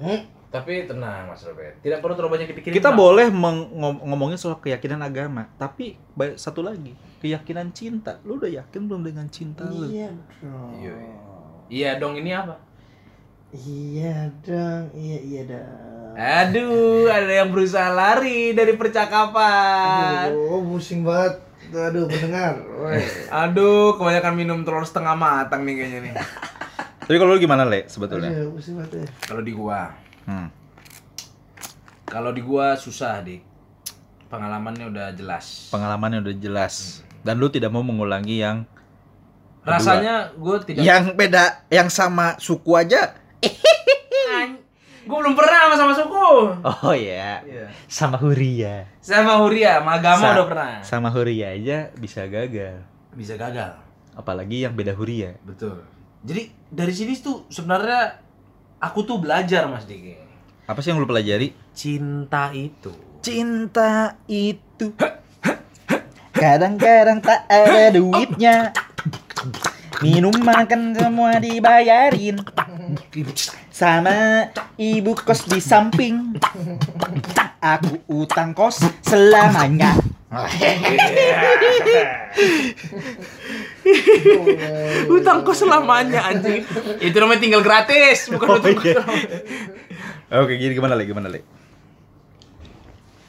Hmm. 0.00 0.20
Tapi 0.56 0.72
tenang 0.84 1.28
Mas 1.28 1.42
Robert, 1.42 1.76
tidak 1.78 2.00
perlu 2.00 2.14
terlalu 2.14 2.32
banyak 2.32 2.48
dipikirin. 2.50 2.74
kita 2.74 2.88
Bang. 2.88 2.98
boleh 2.98 3.26
ngom- 3.28 4.00
ngomongin 4.02 4.36
soal 4.36 4.56
keyakinan 4.56 5.00
agama 5.00 5.52
tapi 5.54 6.00
satu 6.34 6.60
lagi 6.60 6.90
keyakinan 7.18 7.70
cinta 7.70 8.16
lu 8.22 8.36
udah 8.36 8.48
yakin 8.48 8.80
belum 8.82 9.02
dengan 9.02 9.28
cinta 9.28 9.64
lu 9.64 9.84
Iya 9.84 10.08
dong. 10.40 10.70
Iya, 10.74 10.94
iya. 10.94 11.16
Iya 11.66 11.90
dong 11.98 12.14
ini 12.14 12.30
apa? 12.30 12.56
Iya 13.52 14.16
dong, 14.40 14.84
iya 14.92 15.18
iya 15.18 15.42
dong. 15.46 16.12
Aduh, 16.14 17.06
ada 17.06 17.32
yang 17.34 17.48
berusaha 17.48 17.88
lari 17.88 18.52
dari 18.52 18.72
percakapan. 18.74 20.28
Aduh, 20.28 20.64
pusing 20.66 21.02
banget. 21.02 21.40
Aduh, 21.68 22.06
pendengar. 22.06 22.56
Woi. 22.62 23.00
Aduh, 23.42 23.94
kebanyakan 23.94 24.34
minum 24.34 24.58
telur 24.60 24.80
setengah 24.82 25.12
matang 25.12 25.62
nih 25.62 25.74
kayaknya 25.74 26.00
nih. 26.02 26.14
tapi 26.98 27.16
kalau 27.16 27.32
lu 27.32 27.38
gimana 27.38 27.62
le 27.62 27.86
sebetulnya 27.86 28.30
Aduh, 28.30 28.50
pusing 28.52 28.74
banget 28.76 28.92
ya. 28.98 29.06
Kalau 29.24 29.40
di 29.40 29.52
gua, 29.52 29.94
hmm. 30.26 30.48
kalau 32.04 32.30
di 32.30 32.40
gua 32.40 32.74
susah, 32.74 33.18
Dik. 33.20 33.42
Pengalamannya 34.26 34.86
udah 34.86 35.06
jelas. 35.12 35.70
pengalamannya 35.70 36.18
udah 36.20 36.34
jelas 36.36 36.74
dan 37.22 37.38
lu 37.38 37.46
tidak 37.46 37.70
mau 37.70 37.80
mengulangi 37.80 38.38
yang 38.38 38.66
Rasanya 39.62 40.34
gua 40.34 40.58
tidak 40.60 40.78
yang 40.80 41.14
beda 41.14 41.62
yang 41.68 41.86
sama 41.86 42.34
suku 42.36 42.74
aja 42.74 43.14
Gue 45.06 45.14
belum 45.16 45.38
pernah 45.38 45.54
sama 45.62 45.74
sama 45.76 45.92
suku. 45.94 46.26
oh 46.66 46.90
ya 46.92 47.38
Iya. 47.40 47.70
sama 47.86 48.18
Huria 48.18 48.90
Sama 48.98 49.38
Huria, 49.38 49.78
sama 49.78 49.90
agama 49.94 50.18
Sa- 50.20 50.34
udah 50.34 50.46
pernah. 50.46 50.72
sama 50.82 51.08
Huria 51.08 51.46
aja 51.52 51.94
bisa 51.94 52.26
gagal 52.26 52.82
Bisa 53.14 53.38
gagal. 53.38 53.78
apalagi 54.12 54.66
yang 54.66 54.74
beda 54.74 54.90
Huria 54.92 55.38
Betul. 55.46 55.78
Jadi 56.26 56.50
dari 56.66 56.90
sini 56.90 57.14
tuh 57.16 57.46
sebenarnya 57.46 58.18
aku 58.80 59.02
tuh 59.02 59.18
belajar 59.18 59.66
Mas 59.68 59.84
Diki. 59.84 60.16
apa 60.66 60.78
sih 60.82 60.90
yang 60.90 60.98
lu 60.98 61.06
pelajari? 61.06 61.54
Cinta 61.72 62.50
itu. 62.50 62.90
cinta 63.22 64.14
itu. 64.26 64.90
Kadang-kadang 66.30 67.18
tak 67.18 67.48
ada 67.48 67.90
duitnya. 67.90 68.70
Minuman 70.04 70.68
kan 70.68 70.92
semua 70.92 71.40
dibayarin. 71.40 72.36
Sama 73.72 74.46
ibu 74.76 75.16
kos 75.16 75.48
di 75.48 75.58
samping. 75.58 76.36
Aku 77.58 77.98
utang 78.06 78.52
kos 78.54 78.78
selamanya 79.02 79.96
Utang 85.16 85.42
kos 85.42 85.62
selamanya 85.62 86.26
anjing. 86.26 86.62
Itu 86.98 87.16
namanya 87.16 87.40
tinggal 87.40 87.62
gratis, 87.62 88.26
bukan 88.28 88.46
Oh, 88.48 88.56
utang 88.58 88.76
iya. 88.78 88.94
selamanya. 88.98 89.38
Oke 90.42 90.58
gini 90.58 90.74
gimana 90.74 90.98
lagi 90.98 91.06
gimana 91.06 91.30
lagi 91.30 91.46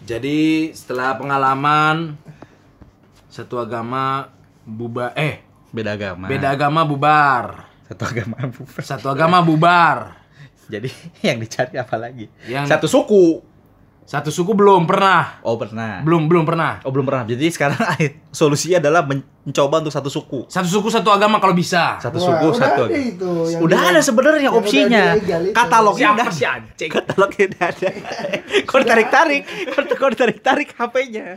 Jadi 0.01 0.39
setelah 0.71 1.13
pengalaman 1.13 2.17
satu 3.27 3.59
agama 3.59 4.33
bubar 4.63 5.13
eh 5.13 5.45
Beda 5.67 5.93
agama 5.93 6.25
beda 6.25 6.47
agama 6.49 6.81
bubar. 6.81 7.69
Satu 7.85 8.03
agama 8.03 8.37
bukan. 8.49 8.81
Satu 8.81 9.07
agama 9.07 9.37
bubar. 9.39 10.15
Jadi 10.73 10.89
yang 11.21 11.37
dicari 11.37 11.75
apa 11.75 11.95
lagi? 11.95 12.27
Yang- 12.47 12.65
Satu 12.67 12.87
suku 12.87 13.43
Satu 14.07 14.31
suku 14.31 14.55
belum 14.55 14.87
pernah. 14.87 15.43
Oh 15.43 15.59
pernah 15.59 15.99
Belum 15.99 16.31
belum 16.31 16.47
pernah. 16.47 16.79
Oh 16.87 16.95
belum 16.95 17.03
pernah. 17.03 17.27
Jadi 17.27 17.51
sekarang 17.51 17.75
solusinya 18.39 18.79
adalah 18.79 19.03
men- 19.03 19.27
mencoba 19.43 19.83
untuk 19.83 19.91
satu 19.91 20.07
suku. 20.07 20.47
Satu 20.47 20.63
suku 20.63 20.87
satu 20.87 21.11
agama 21.11 21.43
kalau 21.43 21.51
bisa. 21.51 21.99
Satu 21.99 22.15
Wah, 22.15 22.27
suku 22.31 22.45
udah 22.47 22.55
satu. 22.55 22.81
ada 22.87 22.95
agama. 22.95 23.03
itu, 23.03 23.31
yang 23.51 23.61
udah 23.67 23.79
ada 23.83 23.99
sebenarnya 23.99 24.49
opsinya. 24.55 25.03
Katalognya 25.51 26.07
udah. 26.15 26.27
si 26.31 26.43
anjing? 26.47 26.87
Katalognya 26.87 27.43
udah 27.51 27.63
ada. 27.67 27.89
Kau 28.71 28.79
tarik 28.83 29.09
tarik, 29.11 29.43
kau 29.99 30.11
tarik 30.11 30.39
tarik 30.39 30.69
HP-nya. 30.75 31.35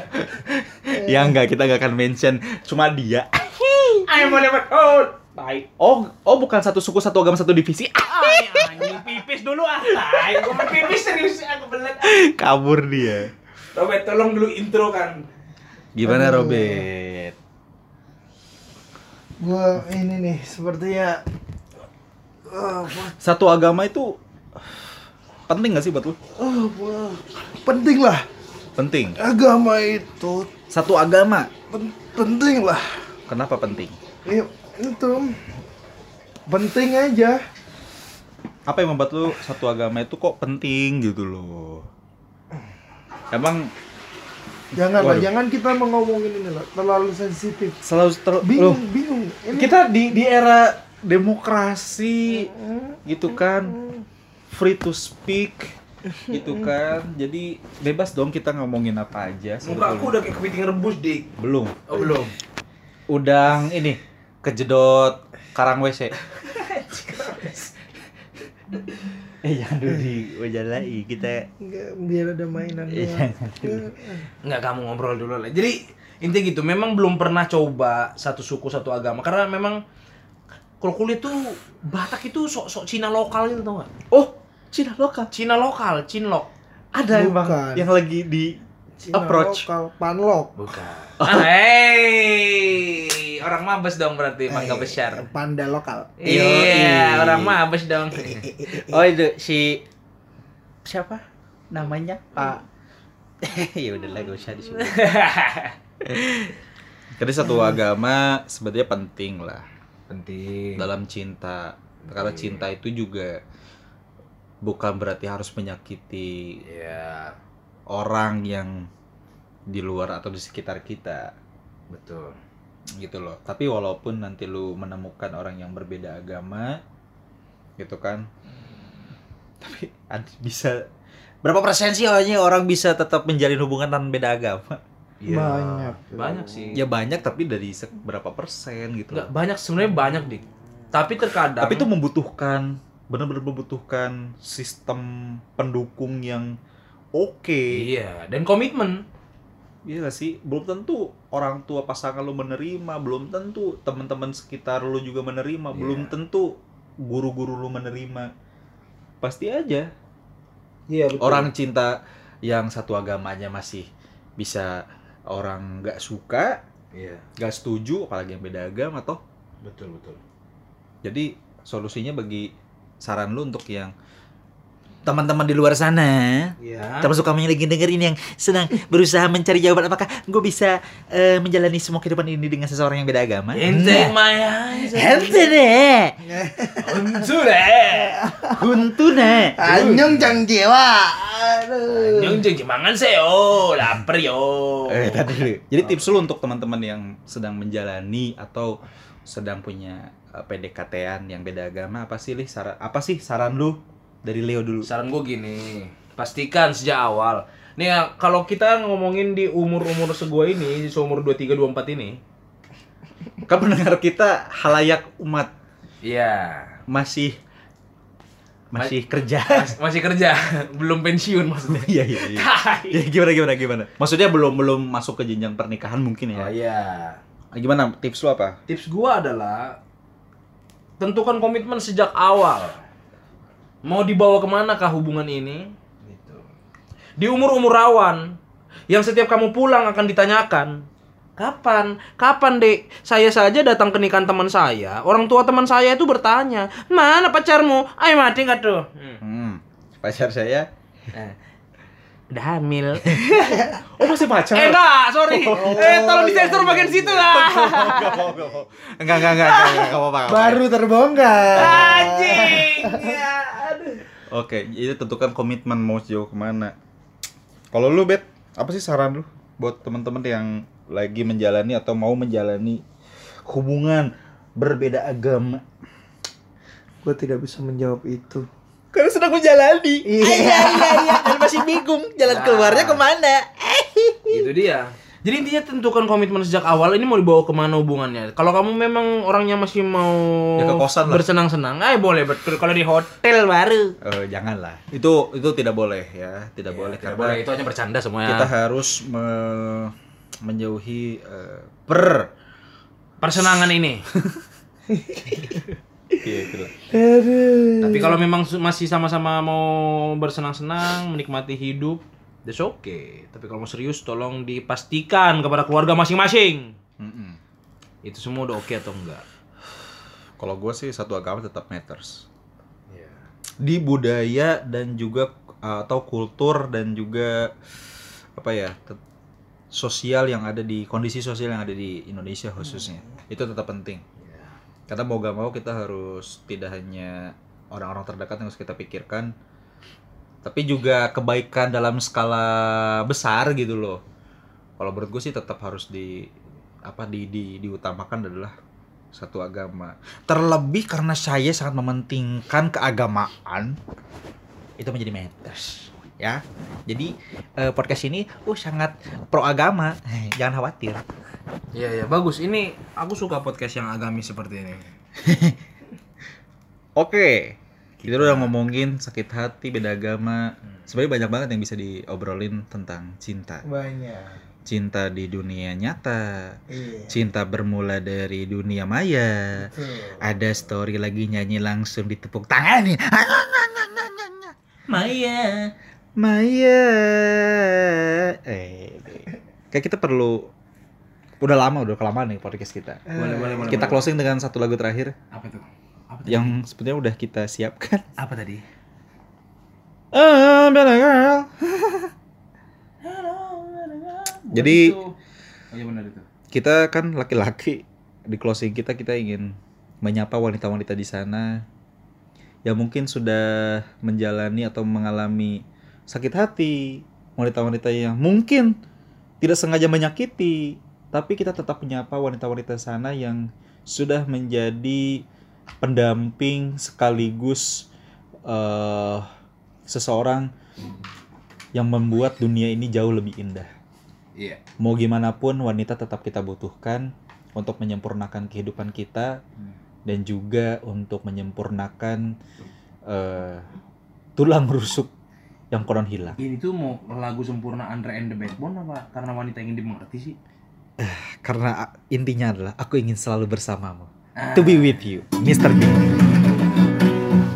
ya 1.12 1.26
enggak 1.26 1.50
kita 1.50 1.66
enggak 1.66 1.78
akan 1.82 1.94
mention 1.98 2.38
cuma 2.62 2.86
dia. 2.90 3.26
Ayo 4.10 4.30
mau 4.30 4.38
lewat 4.38 4.66
oh. 5.40 5.42
Baik. 5.42 5.64
Oh 5.74 5.96
oh 6.22 6.36
bukan 6.36 6.60
satu 6.60 6.78
suku 6.78 7.00
satu 7.00 7.16
agama 7.18 7.34
satu 7.34 7.50
divisi. 7.50 7.88
Ay, 7.96 8.44
anjing 8.68 9.00
pipis 9.02 9.40
dulu 9.40 9.64
ah. 9.64 9.80
Ay, 10.20 10.36
gua 10.38 10.52
mau 10.52 10.64
pipis 10.64 11.00
serius 11.00 11.40
aku 11.42 11.66
belet. 11.68 11.96
Kabur 12.34 12.84
dia. 12.84 13.32
Robert 13.72 14.04
tolong 14.04 14.30
dulu 14.32 14.48
intro 14.48 14.90
kan. 14.90 15.24
Gimana 15.90 16.28
Aduh. 16.28 16.44
Robert? 16.44 17.34
Gua 19.40 19.64
ini 19.88 20.20
nih 20.20 20.38
sepertinya 20.44 21.24
ah, 22.46 22.84
wah, 22.84 23.08
Satu 23.16 23.48
agama 23.48 23.82
itu 23.82 24.12
penting 25.48 25.72
gak 25.72 25.82
sih 25.82 25.90
buat 25.90 26.04
lu? 26.04 26.14
wah. 26.76 27.10
penting 27.64 27.98
lah 27.98 28.20
Penting. 28.76 29.16
agama 29.16 29.80
itu 29.80 30.44
Satu 30.68 30.94
agama. 30.94 31.48
pen- 31.72 31.96
penting 32.12 32.62
lah 32.62 32.78
Kenapa 33.26 33.56
penting? 33.56 33.88
Ya, 34.22 34.44
itu. 34.80 35.12
Penting 36.48 36.90
aja. 36.96 37.38
Apa 38.64 38.82
yang 38.82 38.92
membuat 38.96 39.12
lu 39.12 39.32
satu 39.44 39.68
agama 39.68 40.04
itu 40.04 40.16
kok 40.16 40.36
penting 40.40 41.00
gitu 41.04 41.24
loh? 41.24 41.84
Emang 43.30 43.70
jangan 44.74 45.02
lah 45.02 45.18
jangan 45.18 45.46
kita 45.46 45.74
mau 45.78 45.86
ngomongin 45.86 46.32
ini 46.42 46.50
lah. 46.50 46.64
Terlalu 46.74 47.10
sensitif. 47.14 47.70
Selalu 47.80 48.10
ter- 48.18 48.44
bingung 48.44 48.76
loh, 48.76 48.90
bingung. 48.90 49.22
Ini 49.46 49.58
kita 49.58 49.86
di 49.86 50.10
di 50.10 50.24
era 50.26 50.82
demokrasi 51.00 52.50
gitu 53.06 53.32
kan. 53.32 53.64
Free 54.50 54.74
to 54.76 54.90
speak 54.90 55.54
gitu 56.26 56.58
kan. 56.60 57.06
Jadi 57.14 57.62
bebas 57.80 58.10
dong 58.12 58.34
kita 58.34 58.50
ngomongin 58.56 58.98
apa 58.98 59.30
aja 59.30 59.62
Muka 59.68 59.94
aku 59.94 60.04
udah 60.10 60.20
kayak 60.20 60.36
kepiting 60.36 60.64
rebus, 60.66 60.96
Dik. 60.98 61.22
belum. 61.38 61.66
Oh, 61.86 61.96
belum. 61.96 62.26
udang 63.10 63.74
ini 63.74 63.98
kejedot 64.40 65.20
karang 65.52 65.80
WC 65.80 66.08
eh 69.40 69.52
jangan 69.56 69.76
dulu 69.80 69.96
di 69.96 70.14
wajalai 70.36 70.84
kita 71.04 71.48
Enggak, 71.56 71.88
biar 71.98 72.26
ada 72.30 72.44
mainan 72.44 72.86
Iya. 72.86 73.32
doang. 73.58 73.92
Nggak 74.46 74.60
kamu 74.60 74.80
ngobrol 74.84 75.16
dulu 75.16 75.34
lah. 75.36 75.48
Jadi 75.48 75.88
intinya 76.20 76.44
gitu, 76.44 76.60
memang 76.60 76.92
belum 76.92 77.16
pernah 77.16 77.44
coba 77.44 78.12
satu 78.14 78.40
suku 78.40 78.68
satu 78.68 78.92
agama 78.92 79.24
karena 79.24 79.48
memang 79.48 79.80
kalau 80.76 80.92
kuliah 80.94 81.16
tuh 81.16 81.32
Batak 81.80 82.28
itu 82.28 82.44
sok-sok 82.44 82.84
Cina 82.84 83.08
lokal 83.08 83.48
gitu 83.48 83.60
tau 83.60 83.80
gak? 83.80 83.88
oh 84.12 84.36
Cina 84.68 84.92
lokal 84.94 85.24
Cina 85.28 85.56
lokal, 85.56 86.04
Cinlok. 86.04 86.44
ada 86.92 87.24
emang 87.24 87.48
Bukan. 87.48 87.72
yang 87.74 87.88
lagi 87.88 88.20
di 88.22 88.44
Cina 88.94 89.16
approach 89.18 89.64
lokal, 89.64 89.82
panlok 89.96 90.46
Bukan. 90.60 90.92
Ah, 91.16 91.40
hey, 91.40 92.89
orang 93.40 93.62
mabes 93.62 93.96
dong 93.96 94.14
berarti 94.14 94.48
mangga 94.48 94.74
Eh, 94.74 94.80
besar. 94.80 95.12
panda 95.30 95.64
lokal. 95.64 96.06
Iya, 96.16 97.20
orang 97.20 97.40
mabes 97.40 97.84
dong. 97.84 98.08
oh 98.94 99.04
itu 99.04 99.34
si 99.36 99.82
siapa 100.82 101.20
namanya? 101.68 102.18
Pak. 102.32 102.58
Ya 103.76 103.96
udahlah 103.96 104.20
gak 104.20 104.36
usah 104.36 104.52
disebut. 104.52 104.80
Jadi 107.20 107.32
satu 107.32 107.60
agama 107.60 108.44
sebenarnya 108.44 108.86
penting 108.86 109.40
lah. 109.40 109.64
Penting. 110.08 110.74
dalam 110.76 111.06
cinta. 111.06 111.76
Karena 112.10 112.32
cinta 112.32 112.66
itu 112.66 112.88
juga 112.90 113.44
bukan 114.58 114.96
berarti 114.96 115.24
harus 115.24 115.52
menyakiti 115.54 116.60
Iya, 116.66 117.32
orang 117.86 118.42
yang 118.42 118.68
di 119.62 119.80
luar 119.80 120.18
atau 120.18 120.28
di 120.28 120.40
sekitar 120.40 120.82
kita. 120.82 121.32
Betul. 121.88 122.32
Gitu 122.96 123.20
loh 123.20 123.38
tapi 123.42 123.68
walaupun 123.68 124.18
nanti 124.18 124.44
lu 124.44 124.74
menemukan 124.74 125.30
orang 125.32 125.58
yang 125.58 125.70
berbeda 125.70 126.18
agama 126.18 126.80
gitu 127.76 127.96
kan 127.96 128.26
tapi 129.60 129.92
bisa 130.40 130.88
berapa 131.40 131.60
persen 131.60 131.92
sih 131.92 132.04
hanya 132.04 132.40
orang 132.40 132.64
bisa 132.64 132.92
tetap 132.92 133.24
menjalin 133.24 133.60
hubungan 133.60 133.88
tanpa 133.88 134.10
beda 134.10 134.28
agama 134.34 134.74
Iya. 135.20 135.36
Banyak. 135.36 135.94
Banyak 136.16 136.46
sih. 136.48 136.72
ya 136.72 136.88
banyak 136.88 137.20
tapi 137.20 137.44
dari 137.44 137.76
berapa 138.00 138.32
persen 138.32 138.96
gitu 138.96 139.12
Enggak 139.12 139.28
loh. 139.28 139.32
banyak 139.36 139.56
sebenarnya 139.60 139.92
banyak 139.92 140.22
dik. 140.32 140.44
Tapi 140.88 141.12
terkadang. 141.20 141.60
tapi 141.60 141.76
itu 141.76 141.84
membutuhkan 141.84 142.80
benar-benar 143.04 143.44
membutuhkan 143.44 144.32
sistem 144.40 145.00
pendukung 145.60 146.24
yang 146.24 146.56
oke 147.12 147.52
Iya. 147.52 148.32
Dan 148.32 148.48
komitmen. 148.48 149.04
Iya 149.88 150.04
gak 150.04 150.12
sih? 150.12 150.36
Belum 150.44 150.68
tentu 150.68 151.16
orang 151.32 151.64
tua 151.64 151.88
pasangan 151.88 152.20
lu 152.20 152.36
menerima, 152.36 153.00
belum 153.00 153.32
tentu 153.32 153.80
teman-teman 153.80 154.28
sekitar 154.36 154.84
lu 154.84 155.00
juga 155.00 155.24
menerima, 155.24 155.72
belum 155.72 156.12
tentu 156.12 156.60
guru-guru 157.00 157.56
lu 157.56 157.72
menerima. 157.72 158.36
Pasti 159.24 159.48
aja 159.48 159.88
Iya 160.90 161.06
betul. 161.08 161.22
orang 161.22 161.54
cinta 161.56 162.04
yang 162.44 162.68
satu 162.68 162.92
agamanya 162.98 163.48
masih 163.48 163.86
bisa 164.36 164.84
orang 165.24 165.80
nggak 165.80 165.96
suka, 166.02 166.64
Iya. 166.90 167.16
nggak 167.38 167.52
setuju, 167.54 168.04
apalagi 168.10 168.36
yang 168.36 168.42
beda 168.44 168.68
agama 168.68 169.00
toh. 169.00 169.22
Betul 169.64 169.96
betul. 169.96 170.16
Jadi 171.00 171.36
solusinya 171.64 172.16
bagi 172.16 172.52
saran 173.00 173.32
lu 173.32 173.48
untuk 173.48 173.64
yang 173.70 173.94
teman-teman 175.00 175.42
di 175.42 175.52
luar 175.52 175.72
sana 175.72 176.08
Iya. 176.60 177.00
termasuk 177.00 177.24
kamu 177.24 177.42
yang 177.42 177.50
lagi 177.50 177.64
dengerin 177.64 178.02
yang 178.02 178.16
sedang 178.34 178.68
berusaha 178.86 179.24
mencari 179.26 179.56
jawaban 179.58 179.88
apakah 179.88 180.04
gue 180.22 180.42
bisa 180.42 180.78
eh, 181.08 181.40
menjalani 181.40 181.76
semua 181.76 181.98
kehidupan 181.98 182.28
ini 182.28 182.46
dengan 182.46 182.68
seseorang 182.68 183.00
yang 183.00 183.08
beda 183.08 183.24
agama? 183.24 183.56
Ente 183.56 184.12
my 184.12 184.34
eyes. 184.36 184.92
Ente 184.92 185.42
deh, 185.46 186.00
Untu 186.92 187.36
deh. 187.40 187.96
huntu 188.60 189.06
deh. 189.12 189.44
Anyong 189.56 190.16
jang 190.16 190.44
jewa. 190.44 191.08
Aduh. 191.40 192.20
Nyong 192.20 192.44
jeng 192.44 192.60
mangan 192.62 192.92
seo, 192.92 193.72
lapar 193.72 194.20
yo. 194.20 194.84
Eh, 194.92 195.08
tadi. 195.08 195.56
Jadi 195.64 195.82
tips 195.88 196.12
lu 196.12 196.20
untuk 196.20 196.38
teman-teman 196.38 196.80
yang 196.80 197.00
sedang 197.24 197.56
menjalani 197.56 198.36
atau 198.36 198.84
sedang 199.24 199.64
punya 199.64 200.12
eh, 200.30 200.44
PDKT-an 200.44 201.24
yang 201.26 201.40
beda 201.40 201.72
agama 201.72 202.04
apa 202.04 202.20
sih, 202.20 202.36
Lih? 202.36 202.44
Saran 202.44 202.76
apa 202.76 203.00
sih 203.00 203.16
saran 203.16 203.56
lu 203.56 203.80
dari 204.20 204.40
Leo 204.40 204.60
dulu? 204.60 204.80
Saran 204.80 205.08
gue 205.08 205.22
gini, 205.26 205.84
pastikan 206.12 206.70
sejak 206.70 206.96
awal. 206.96 207.44
Nih 207.74 207.88
ya, 207.88 208.12
kalau 208.14 208.44
kita 208.44 208.82
ngomongin 208.82 209.32
di 209.32 209.46
umur-umur 209.46 210.12
segua 210.12 210.44
ini, 210.44 210.84
seumur 210.86 211.22
23 211.22 211.54
24 211.54 211.94
ini, 211.94 212.10
Kan 213.44 213.58
pendengar 213.58 213.96
kita 213.98 214.48
halayak 214.48 215.04
umat 215.18 215.52
iya, 216.00 216.64
masih 216.86 217.36
masih 218.70 219.04
kerja. 219.04 219.42
mas- 219.42 219.76
masih 219.76 220.00
kerja, 220.00 220.30
belum 220.80 221.02
pensiun 221.02 221.44
maksudnya. 221.44 221.82
Iya 221.84 222.04
iya 222.06 222.20
iya. 222.30 222.40
Ya, 222.86 223.02
gimana 223.10 223.32
gimana 223.34 223.52
gimana? 223.56 223.82
Maksudnya 223.98 224.30
belum 224.30 224.54
belum 224.54 224.80
masuk 224.86 225.20
ke 225.20 225.26
jenjang 225.26 225.58
pernikahan 225.58 225.98
mungkin 225.98 226.32
ya? 226.32 226.38
Oh 226.38 226.48
iya. 226.48 226.78
Gimana 227.50 227.90
tips 227.98 228.22
lu 228.22 228.30
apa? 228.30 228.62
Tips 228.64 228.86
gua 228.86 229.18
adalah 229.18 229.82
tentukan 230.96 231.42
komitmen 231.42 231.82
sejak 231.82 232.14
awal. 232.14 232.62
Mau 233.80 234.04
dibawa 234.04 234.40
ke 234.40 234.48
mana 234.48 234.76
kah 234.76 234.92
hubungan 234.92 235.24
ini? 235.24 235.72
Gitu. 236.04 236.36
Di 237.16 237.26
umur-umur 237.28 237.72
rawan, 237.72 238.36
yang 238.90 239.00
setiap 239.00 239.28
kamu 239.28 239.56
pulang 239.56 239.88
akan 239.88 240.04
ditanyakan, 240.04 240.68
Kapan? 241.40 241.96
Kapan, 242.20 242.60
Dek? 242.60 242.92
Saya 243.00 243.32
saja 243.32 243.64
datang 243.64 243.88
ke 243.88 243.96
nikahan 243.96 244.28
teman 244.28 244.44
saya. 244.52 245.00
Orang 245.08 245.24
tua 245.24 245.40
teman 245.40 245.64
saya 245.64 245.96
itu 245.96 246.04
bertanya, 246.04 246.68
"Mana 246.92 247.32
pacarmu? 247.32 247.88
Ayo 247.96 248.20
mati 248.20 248.44
nggak 248.44 248.60
tuh?" 248.60 248.84
Hmm. 248.92 249.16
Hmm. 249.24 249.52
Pacar 250.04 250.28
saya 250.28 250.68
Eh, 251.10 251.32
udah 252.30 252.44
hamil. 252.56 252.88
Oh 254.00 254.08
masih 254.08 254.32
pacar? 254.32 254.56
eh, 254.56 254.72
enggak, 254.72 255.12
sorry. 255.12 255.44
Eh, 255.76 255.98
tolong 256.08 256.24
disensor 256.24 256.64
bagian 256.64 256.88
situ 256.88 257.12
lah. 257.12 257.52
Enggak 258.96 259.16
enggak. 259.20 259.32
Enggak, 259.36 259.52
enggak, 259.76 259.92
apa-apa. 259.92 260.20
Baru 260.32 260.64
terbongkar. 260.72 261.56
Anjing. 261.60 262.80
Ya, 263.04 263.44
aduh. 263.68 263.96
Oke, 264.40 264.64
itu 264.72 264.96
tentukan 264.96 265.36
komitmen 265.36 265.76
mau 265.76 266.00
sejauh 266.00 266.32
ke 266.32 266.32
mana. 266.32 266.80
Kalau 267.68 267.92
lu, 267.92 268.08
Bet, 268.08 268.24
apa 268.56 268.72
sih 268.72 268.80
saran 268.80 269.20
lu 269.20 269.24
buat 269.60 269.84
teman-teman 269.84 270.24
yang 270.24 270.46
lagi 270.88 271.20
menjalani 271.20 271.76
atau 271.76 271.92
mau 271.92 272.16
menjalani 272.16 272.80
hubungan 273.52 274.16
berbeda 274.56 275.04
agama? 275.04 275.60
Gue 277.04 277.12
tidak 277.20 277.44
bisa 277.44 277.60
menjawab 277.60 278.00
itu. 278.08 278.48
Karena 278.90 279.08
sedang 279.08 279.30
menjalani. 279.30 279.94
Iya. 280.02 280.26
iya, 280.26 280.60
iya. 281.00 281.14
Dan 281.22 281.36
masih 281.38 281.62
bingung 281.62 282.02
jalan 282.14 282.38
keluarnya 282.40 282.84
ke 282.84 282.94
mana. 282.94 283.34
Itu 284.24 284.50
dia. 284.50 284.90
Jadi 285.20 285.36
intinya 285.36 285.62
tentukan 285.62 286.04
komitmen 286.04 286.40
sejak 286.40 286.64
awal 286.64 286.90
ini 286.90 287.04
mau 287.04 287.14
dibawa 287.14 287.44
ke 287.44 287.52
mana 287.52 287.76
hubungannya. 287.76 288.32
Kalau 288.32 288.50
kamu 288.50 288.72
memang 288.72 289.06
orangnya 289.20 289.52
masih 289.54 289.84
mau 289.84 290.16
Ya, 290.56 290.64
ke 290.64 290.74
kosan 290.74 291.06
lah. 291.06 291.12
bersenang-senang, 291.12 291.76
eh 291.78 292.00
boleh 292.00 292.24
betul. 292.24 292.56
Kalau 292.56 292.72
di 292.72 292.80
hotel 292.80 293.44
baru. 293.44 294.00
Eh, 294.00 294.24
janganlah. 294.26 294.80
Itu 294.88 295.28
itu 295.30 295.44
tidak 295.52 295.76
boleh 295.76 296.08
ya, 296.10 296.48
tidak 296.50 296.72
boleh 296.72 296.96
Tidak 296.96 297.04
karena 297.06 297.20
boleh 297.20 297.36
itu 297.38 297.50
hanya 297.52 297.62
bercanda 297.62 297.98
semuanya. 298.00 298.32
kita 298.32 298.48
harus 298.48 299.04
me- 299.04 299.92
menjauhi 300.40 301.20
eh, 301.20 301.60
per 301.84 302.32
persenangan 303.20 303.68
ini. 303.68 304.00
Iya. 306.20 306.68
Aduh. 306.92 307.80
Tapi 307.88 307.98
kalau 308.00 308.16
memang 308.20 308.44
masih 308.60 308.86
sama-sama 308.86 309.40
mau 309.40 309.64
bersenang-senang, 310.20 311.08
menikmati 311.08 311.56
hidup, 311.56 312.02
that's 312.44 312.60
okay. 312.60 313.24
Tapi 313.32 313.48
kalau 313.48 313.64
mau 313.64 313.70
serius, 313.70 314.04
tolong 314.04 314.44
dipastikan 314.44 315.40
kepada 315.40 315.64
keluarga 315.64 315.96
masing-masing. 315.96 316.76
Mm-mm. 317.00 317.30
Itu 318.04 318.20
semua 318.20 318.48
udah 318.48 318.56
oke 318.60 318.74
atau 318.76 318.92
enggak? 318.92 319.24
Kalau 320.40 320.56
gue 320.56 320.72
sih 320.72 320.88
satu 320.88 321.16
agama 321.16 321.44
tetap 321.44 321.68
matters. 321.68 322.28
Di 323.60 323.76
budaya 323.76 324.64
dan 324.64 324.96
juga 324.96 325.36
uh, 325.60 325.84
atau 325.84 326.04
kultur 326.08 326.72
dan 326.72 326.96
juga 326.96 327.52
apa 328.32 328.50
ya 328.56 328.72
sosial 329.68 330.32
yang 330.32 330.48
ada 330.48 330.64
di 330.64 330.88
kondisi 330.88 331.20
sosial 331.20 331.52
yang 331.52 331.60
ada 331.60 331.76
di 331.76 332.08
Indonesia 332.08 332.48
khususnya 332.56 333.04
itu 333.28 333.44
tetap 333.44 333.68
penting. 333.68 334.00
Karena 334.90 335.06
mau 335.06 335.22
gak 335.22 335.36
mau 335.38 335.54
kita 335.54 335.70
harus 335.70 336.42
tidak 336.50 336.74
hanya 336.74 337.38
orang-orang 337.70 338.02
terdekat 338.02 338.42
yang 338.42 338.50
harus 338.50 338.58
kita 338.58 338.74
pikirkan, 338.74 339.30
tapi 340.42 340.66
juga 340.66 341.14
kebaikan 341.14 341.70
dalam 341.70 342.02
skala 342.02 343.06
besar 343.06 343.54
gitu 343.54 343.78
loh. 343.78 344.02
Kalau 344.74 344.90
menurut 344.90 345.14
gue 345.14 345.22
sih 345.22 345.30
tetap 345.30 345.62
harus 345.62 345.86
di 345.86 346.26
apa 346.82 347.06
di, 347.06 347.30
di 347.30 347.62
diutamakan 347.62 348.26
adalah 348.26 348.50
satu 349.14 349.46
agama. 349.46 349.94
Terlebih 350.26 350.90
karena 350.90 351.14
saya 351.14 351.54
sangat 351.54 351.78
mementingkan 351.78 352.74
keagamaan 352.74 353.78
itu 354.74 354.90
menjadi 354.90 355.12
matters 355.14 355.92
ya. 356.20 356.44
Jadi 356.84 357.16
eh, 357.56 357.70
podcast 357.70 358.04
ini 358.10 358.28
uh 358.48 358.56
sangat 358.56 358.96
pro 359.28 359.44
agama. 359.44 359.94
Jangan 360.38 360.58
khawatir. 360.58 360.96
Iya, 361.72 362.02
iya, 362.02 362.04
bagus. 362.06 362.42
Ini 362.42 362.74
aku 362.96 363.14
suka 363.14 363.40
podcast 363.40 363.78
yang 363.78 363.88
agamis 363.90 364.30
seperti 364.30 364.62
ini. 364.62 364.74
Oke. 367.02 367.56
Kita 368.00 368.16
udah 368.16 368.32
ngomongin 368.40 368.96
sakit 368.96 369.28
hati, 369.28 369.68
beda 369.68 369.92
agama. 369.92 370.56
Sebenarnya 370.88 371.20
banyak 371.20 371.30
banget 371.30 371.48
yang 371.52 371.60
bisa 371.60 371.76
diobrolin 371.76 372.64
tentang 372.66 373.14
cinta. 373.20 373.60
Banyak. 373.60 374.48
Cinta 374.64 375.12
di 375.12 375.28
dunia 375.28 375.76
nyata. 375.76 376.56
Iya. 376.66 377.06
Cinta 377.06 377.44
bermula 377.44 378.00
dari 378.00 378.48
dunia 378.48 378.88
maya. 378.88 379.68
Betul. 379.68 380.16
Ada 380.16 380.50
story 380.56 380.96
lagi 380.96 381.28
nyanyi 381.28 381.60
langsung 381.60 382.08
ditepuk 382.08 382.48
tangan 382.48 382.88
nih. 382.88 382.98
Maya, 384.90 385.70
Maya. 386.18 386.82
Eh, 388.42 388.98
kayak 389.70 389.84
kita 389.86 390.02
perlu 390.02 390.50
udah 391.40 391.56
lama 391.56 391.80
udah 391.80 391.96
kelamaan 391.96 392.28
nih 392.30 392.38
podcast 392.38 392.72
kita. 392.76 393.00
Boleh, 393.02 393.36
boleh, 393.40 393.54
boleh. 393.56 393.70
Kita 393.72 393.88
closing 393.88 394.20
dengan 394.20 394.36
satu 394.38 394.60
lagu 394.60 394.76
terakhir 394.76 395.16
Apa 395.32 395.48
tuh? 395.48 395.60
Apa 396.10 396.20
tadi? 396.20 396.36
yang 396.36 396.62
sebenarnya 396.68 396.96
udah 397.00 397.14
kita 397.16 397.48
siapkan. 397.48 398.04
Apa 398.14 398.36
tadi? 398.36 398.60
I'm 400.10 400.74
girl. 400.74 401.46
Jadi- 404.50 404.90
Oh 405.70 405.78
iya 405.78 405.86
benar 405.86 406.02
itu. 406.02 406.18
Kita 406.50 406.90
kan 406.90 407.14
laki-laki 407.14 407.86
di 408.26 408.36
closing 408.36 408.74
kita 408.74 408.98
kita 408.98 409.14
ingin 409.14 409.54
menyapa 410.02 410.34
wanita-wanita 410.34 410.98
di 410.98 411.06
sana 411.06 411.62
yang 412.66 412.74
mungkin 412.74 413.06
sudah 413.06 413.80
menjalani 414.02 414.66
atau 414.66 414.82
mengalami 414.82 415.62
sakit 416.10 416.32
hati, 416.34 417.06
wanita-wanita 417.38 417.88
yang 417.94 418.18
mungkin 418.18 418.74
tidak 419.38 419.56
sengaja 419.56 419.86
menyakiti, 419.86 420.76
tapi 421.10 421.34
kita 421.34 421.50
tetap 421.50 421.82
menyapa 421.82 422.14
wanita-wanita 422.14 422.78
sana 422.78 423.10
yang 423.10 423.50
sudah 423.82 424.22
menjadi 424.30 425.26
pendamping 425.82 426.78
sekaligus 426.78 427.90
eh, 428.46 429.18
seseorang 429.86 430.54
yang 431.74 431.86
membuat 431.86 432.38
dunia 432.38 432.70
ini 432.70 432.90
jauh 432.90 433.10
lebih 433.10 433.38
indah. 433.38 433.66
Iya. 434.34 434.62
Mau 434.78 434.94
gimana 434.94 435.34
pun 435.38 435.58
wanita 435.58 435.98
tetap 435.98 436.22
kita 436.22 436.42
butuhkan 436.42 437.14
untuk 437.54 437.82
menyempurnakan 437.82 438.46
kehidupan 438.46 438.94
kita 438.94 439.42
dan 440.06 440.18
juga 440.22 440.78
untuk 440.86 441.26
menyempurnakan 441.26 442.38
eh, 443.06 443.58
tulang 444.38 444.66
rusuk 444.70 445.10
yang 445.70 445.86
konon 445.86 446.06
hilang. 446.06 446.34
Ini 446.38 446.58
tuh 446.58 446.74
mau 446.74 446.98
lagu 447.14 447.46
sempurna 447.46 447.86
Andre 447.90 448.18
and 448.18 448.34
the 448.34 448.36
Backbone 448.38 448.82
apa 448.82 449.10
karena 449.14 449.30
wanita 449.34 449.62
ingin 449.62 449.78
dimengerti 449.78 450.18
sih? 450.18 450.34
Karena 451.46 451.92
intinya 452.12 452.52
adalah 452.52 452.72
aku 452.76 453.00
ingin 453.00 453.16
selalu 453.16 453.48
bersamamu. 453.48 454.06
Ah. 454.36 454.54
To 454.54 454.62
be 454.62 454.78
with 454.78 455.02
you, 455.02 455.24
Mr. 455.42 455.72
B. 455.72 455.82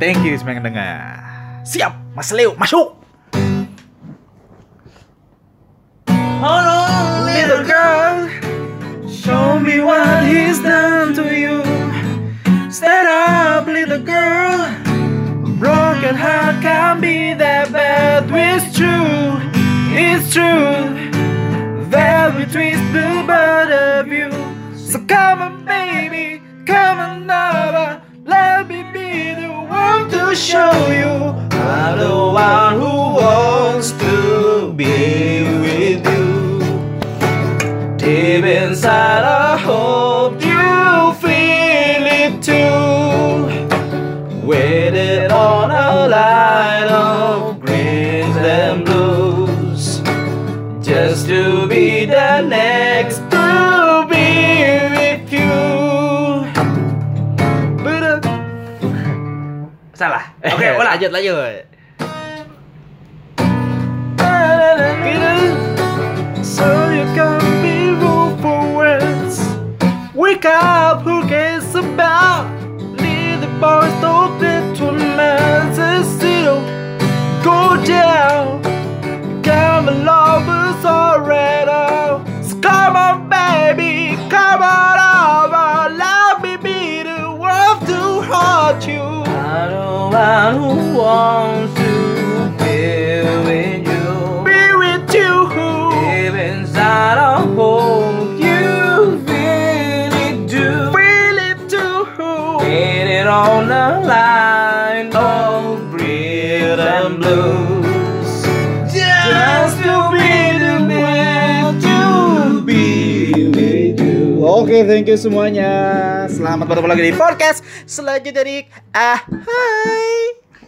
Thank 0.02 0.26
you 0.26 0.34
semua 0.36 0.58
yang 0.58 0.66
dengar. 0.66 1.22
Siap, 1.64 1.92
Mas 2.12 2.28
Leo, 2.34 2.52
masuk. 2.58 3.00
Little 7.24 7.64
girl, 7.64 8.28
show 9.08 9.56
me 9.56 9.80
what 9.80 10.24
he's 10.28 10.60
done 10.60 11.16
to 11.16 11.24
you. 11.32 11.64
Stand 12.68 13.08
up, 13.08 13.64
little 13.64 14.02
girl. 14.02 14.68
Broken 15.56 16.14
heart 16.16 16.60
can't 16.60 17.00
be 17.00 17.32
that 17.32 17.72
bad. 17.72 18.28
It's 18.28 18.76
true, 18.76 19.40
it's 19.96 20.28
true. 20.32 21.13
Twist 21.94 22.92
the 22.92 23.24
both 23.26 23.70
of 23.70 24.06
you. 24.08 24.30
So 24.76 24.98
come 25.06 25.42
on, 25.42 25.64
baby, 25.64 26.40
come 26.66 26.98
on 26.98 27.22
over. 27.28 28.02
Let 28.24 28.68
me 28.68 28.84
be 28.92 29.34
the 29.34 29.48
one 29.48 30.08
to 30.10 30.36
show 30.36 30.70
you. 30.86 31.34
I'm 31.50 31.98
the 31.98 32.14
one 32.14 32.74
who 32.74 32.94
wants 33.18 33.53
Salah. 60.04 60.36
Oke, 60.44 60.68
ulang. 60.76 61.00
lanjut 61.00 61.10
lanjut. 61.16 61.64
So 66.44 66.92
you 66.92 67.08
can 67.16 67.40
be 67.64 67.96
for 68.44 68.60
words. 68.76 69.40
Wake 70.12 70.44
up, 70.44 71.08
who 71.08 71.24
cares 71.24 71.72
about? 71.72 72.52
Leave 73.00 73.40
the 73.40 73.48
boys 73.56 73.96
don't 74.04 74.36
get 74.36 74.76
to 74.76 74.92
man's 74.92 75.80
still 76.20 76.60
go 77.40 77.80
down. 77.88 78.43
Want 91.04 91.68
to 91.76 91.92
be 92.64 93.20
with 93.44 93.84
you. 93.84 94.08
Be 94.40 94.60
with 94.72 95.04
you. 95.12 95.32
Deep 95.52 96.32
inside, 96.32 97.20
I 97.20 97.44
hope 97.44 98.40
you 98.40 99.20
really 99.28 100.48
do. 100.48 100.88
Really 100.96 101.52
do. 101.68 102.08
Get 102.64 103.04
it 103.20 103.28
on 103.28 103.68
the 103.68 104.00
line 104.08 105.12
of 105.12 105.92
rhythm 105.92 107.20
blues. 107.20 108.32
Just 108.88 109.76
to 109.84 110.08
be 110.08 110.56
the 110.56 110.76
man 110.88 111.84
to 111.84 112.64
be 112.64 113.52
with 113.52 114.00
you. 114.00 114.40
Oke, 114.40 114.88
thank 114.88 115.04
you 115.04 115.20
semuanya. 115.20 116.24
Selamat 116.32 116.64
bertemu 116.64 116.88
lagi 116.88 117.02
di 117.04 117.12
podcast 117.12 117.60
selanjutnya 117.84 118.40
dari 118.40 118.64
Ah 118.96 119.20
Hai. 119.20 120.43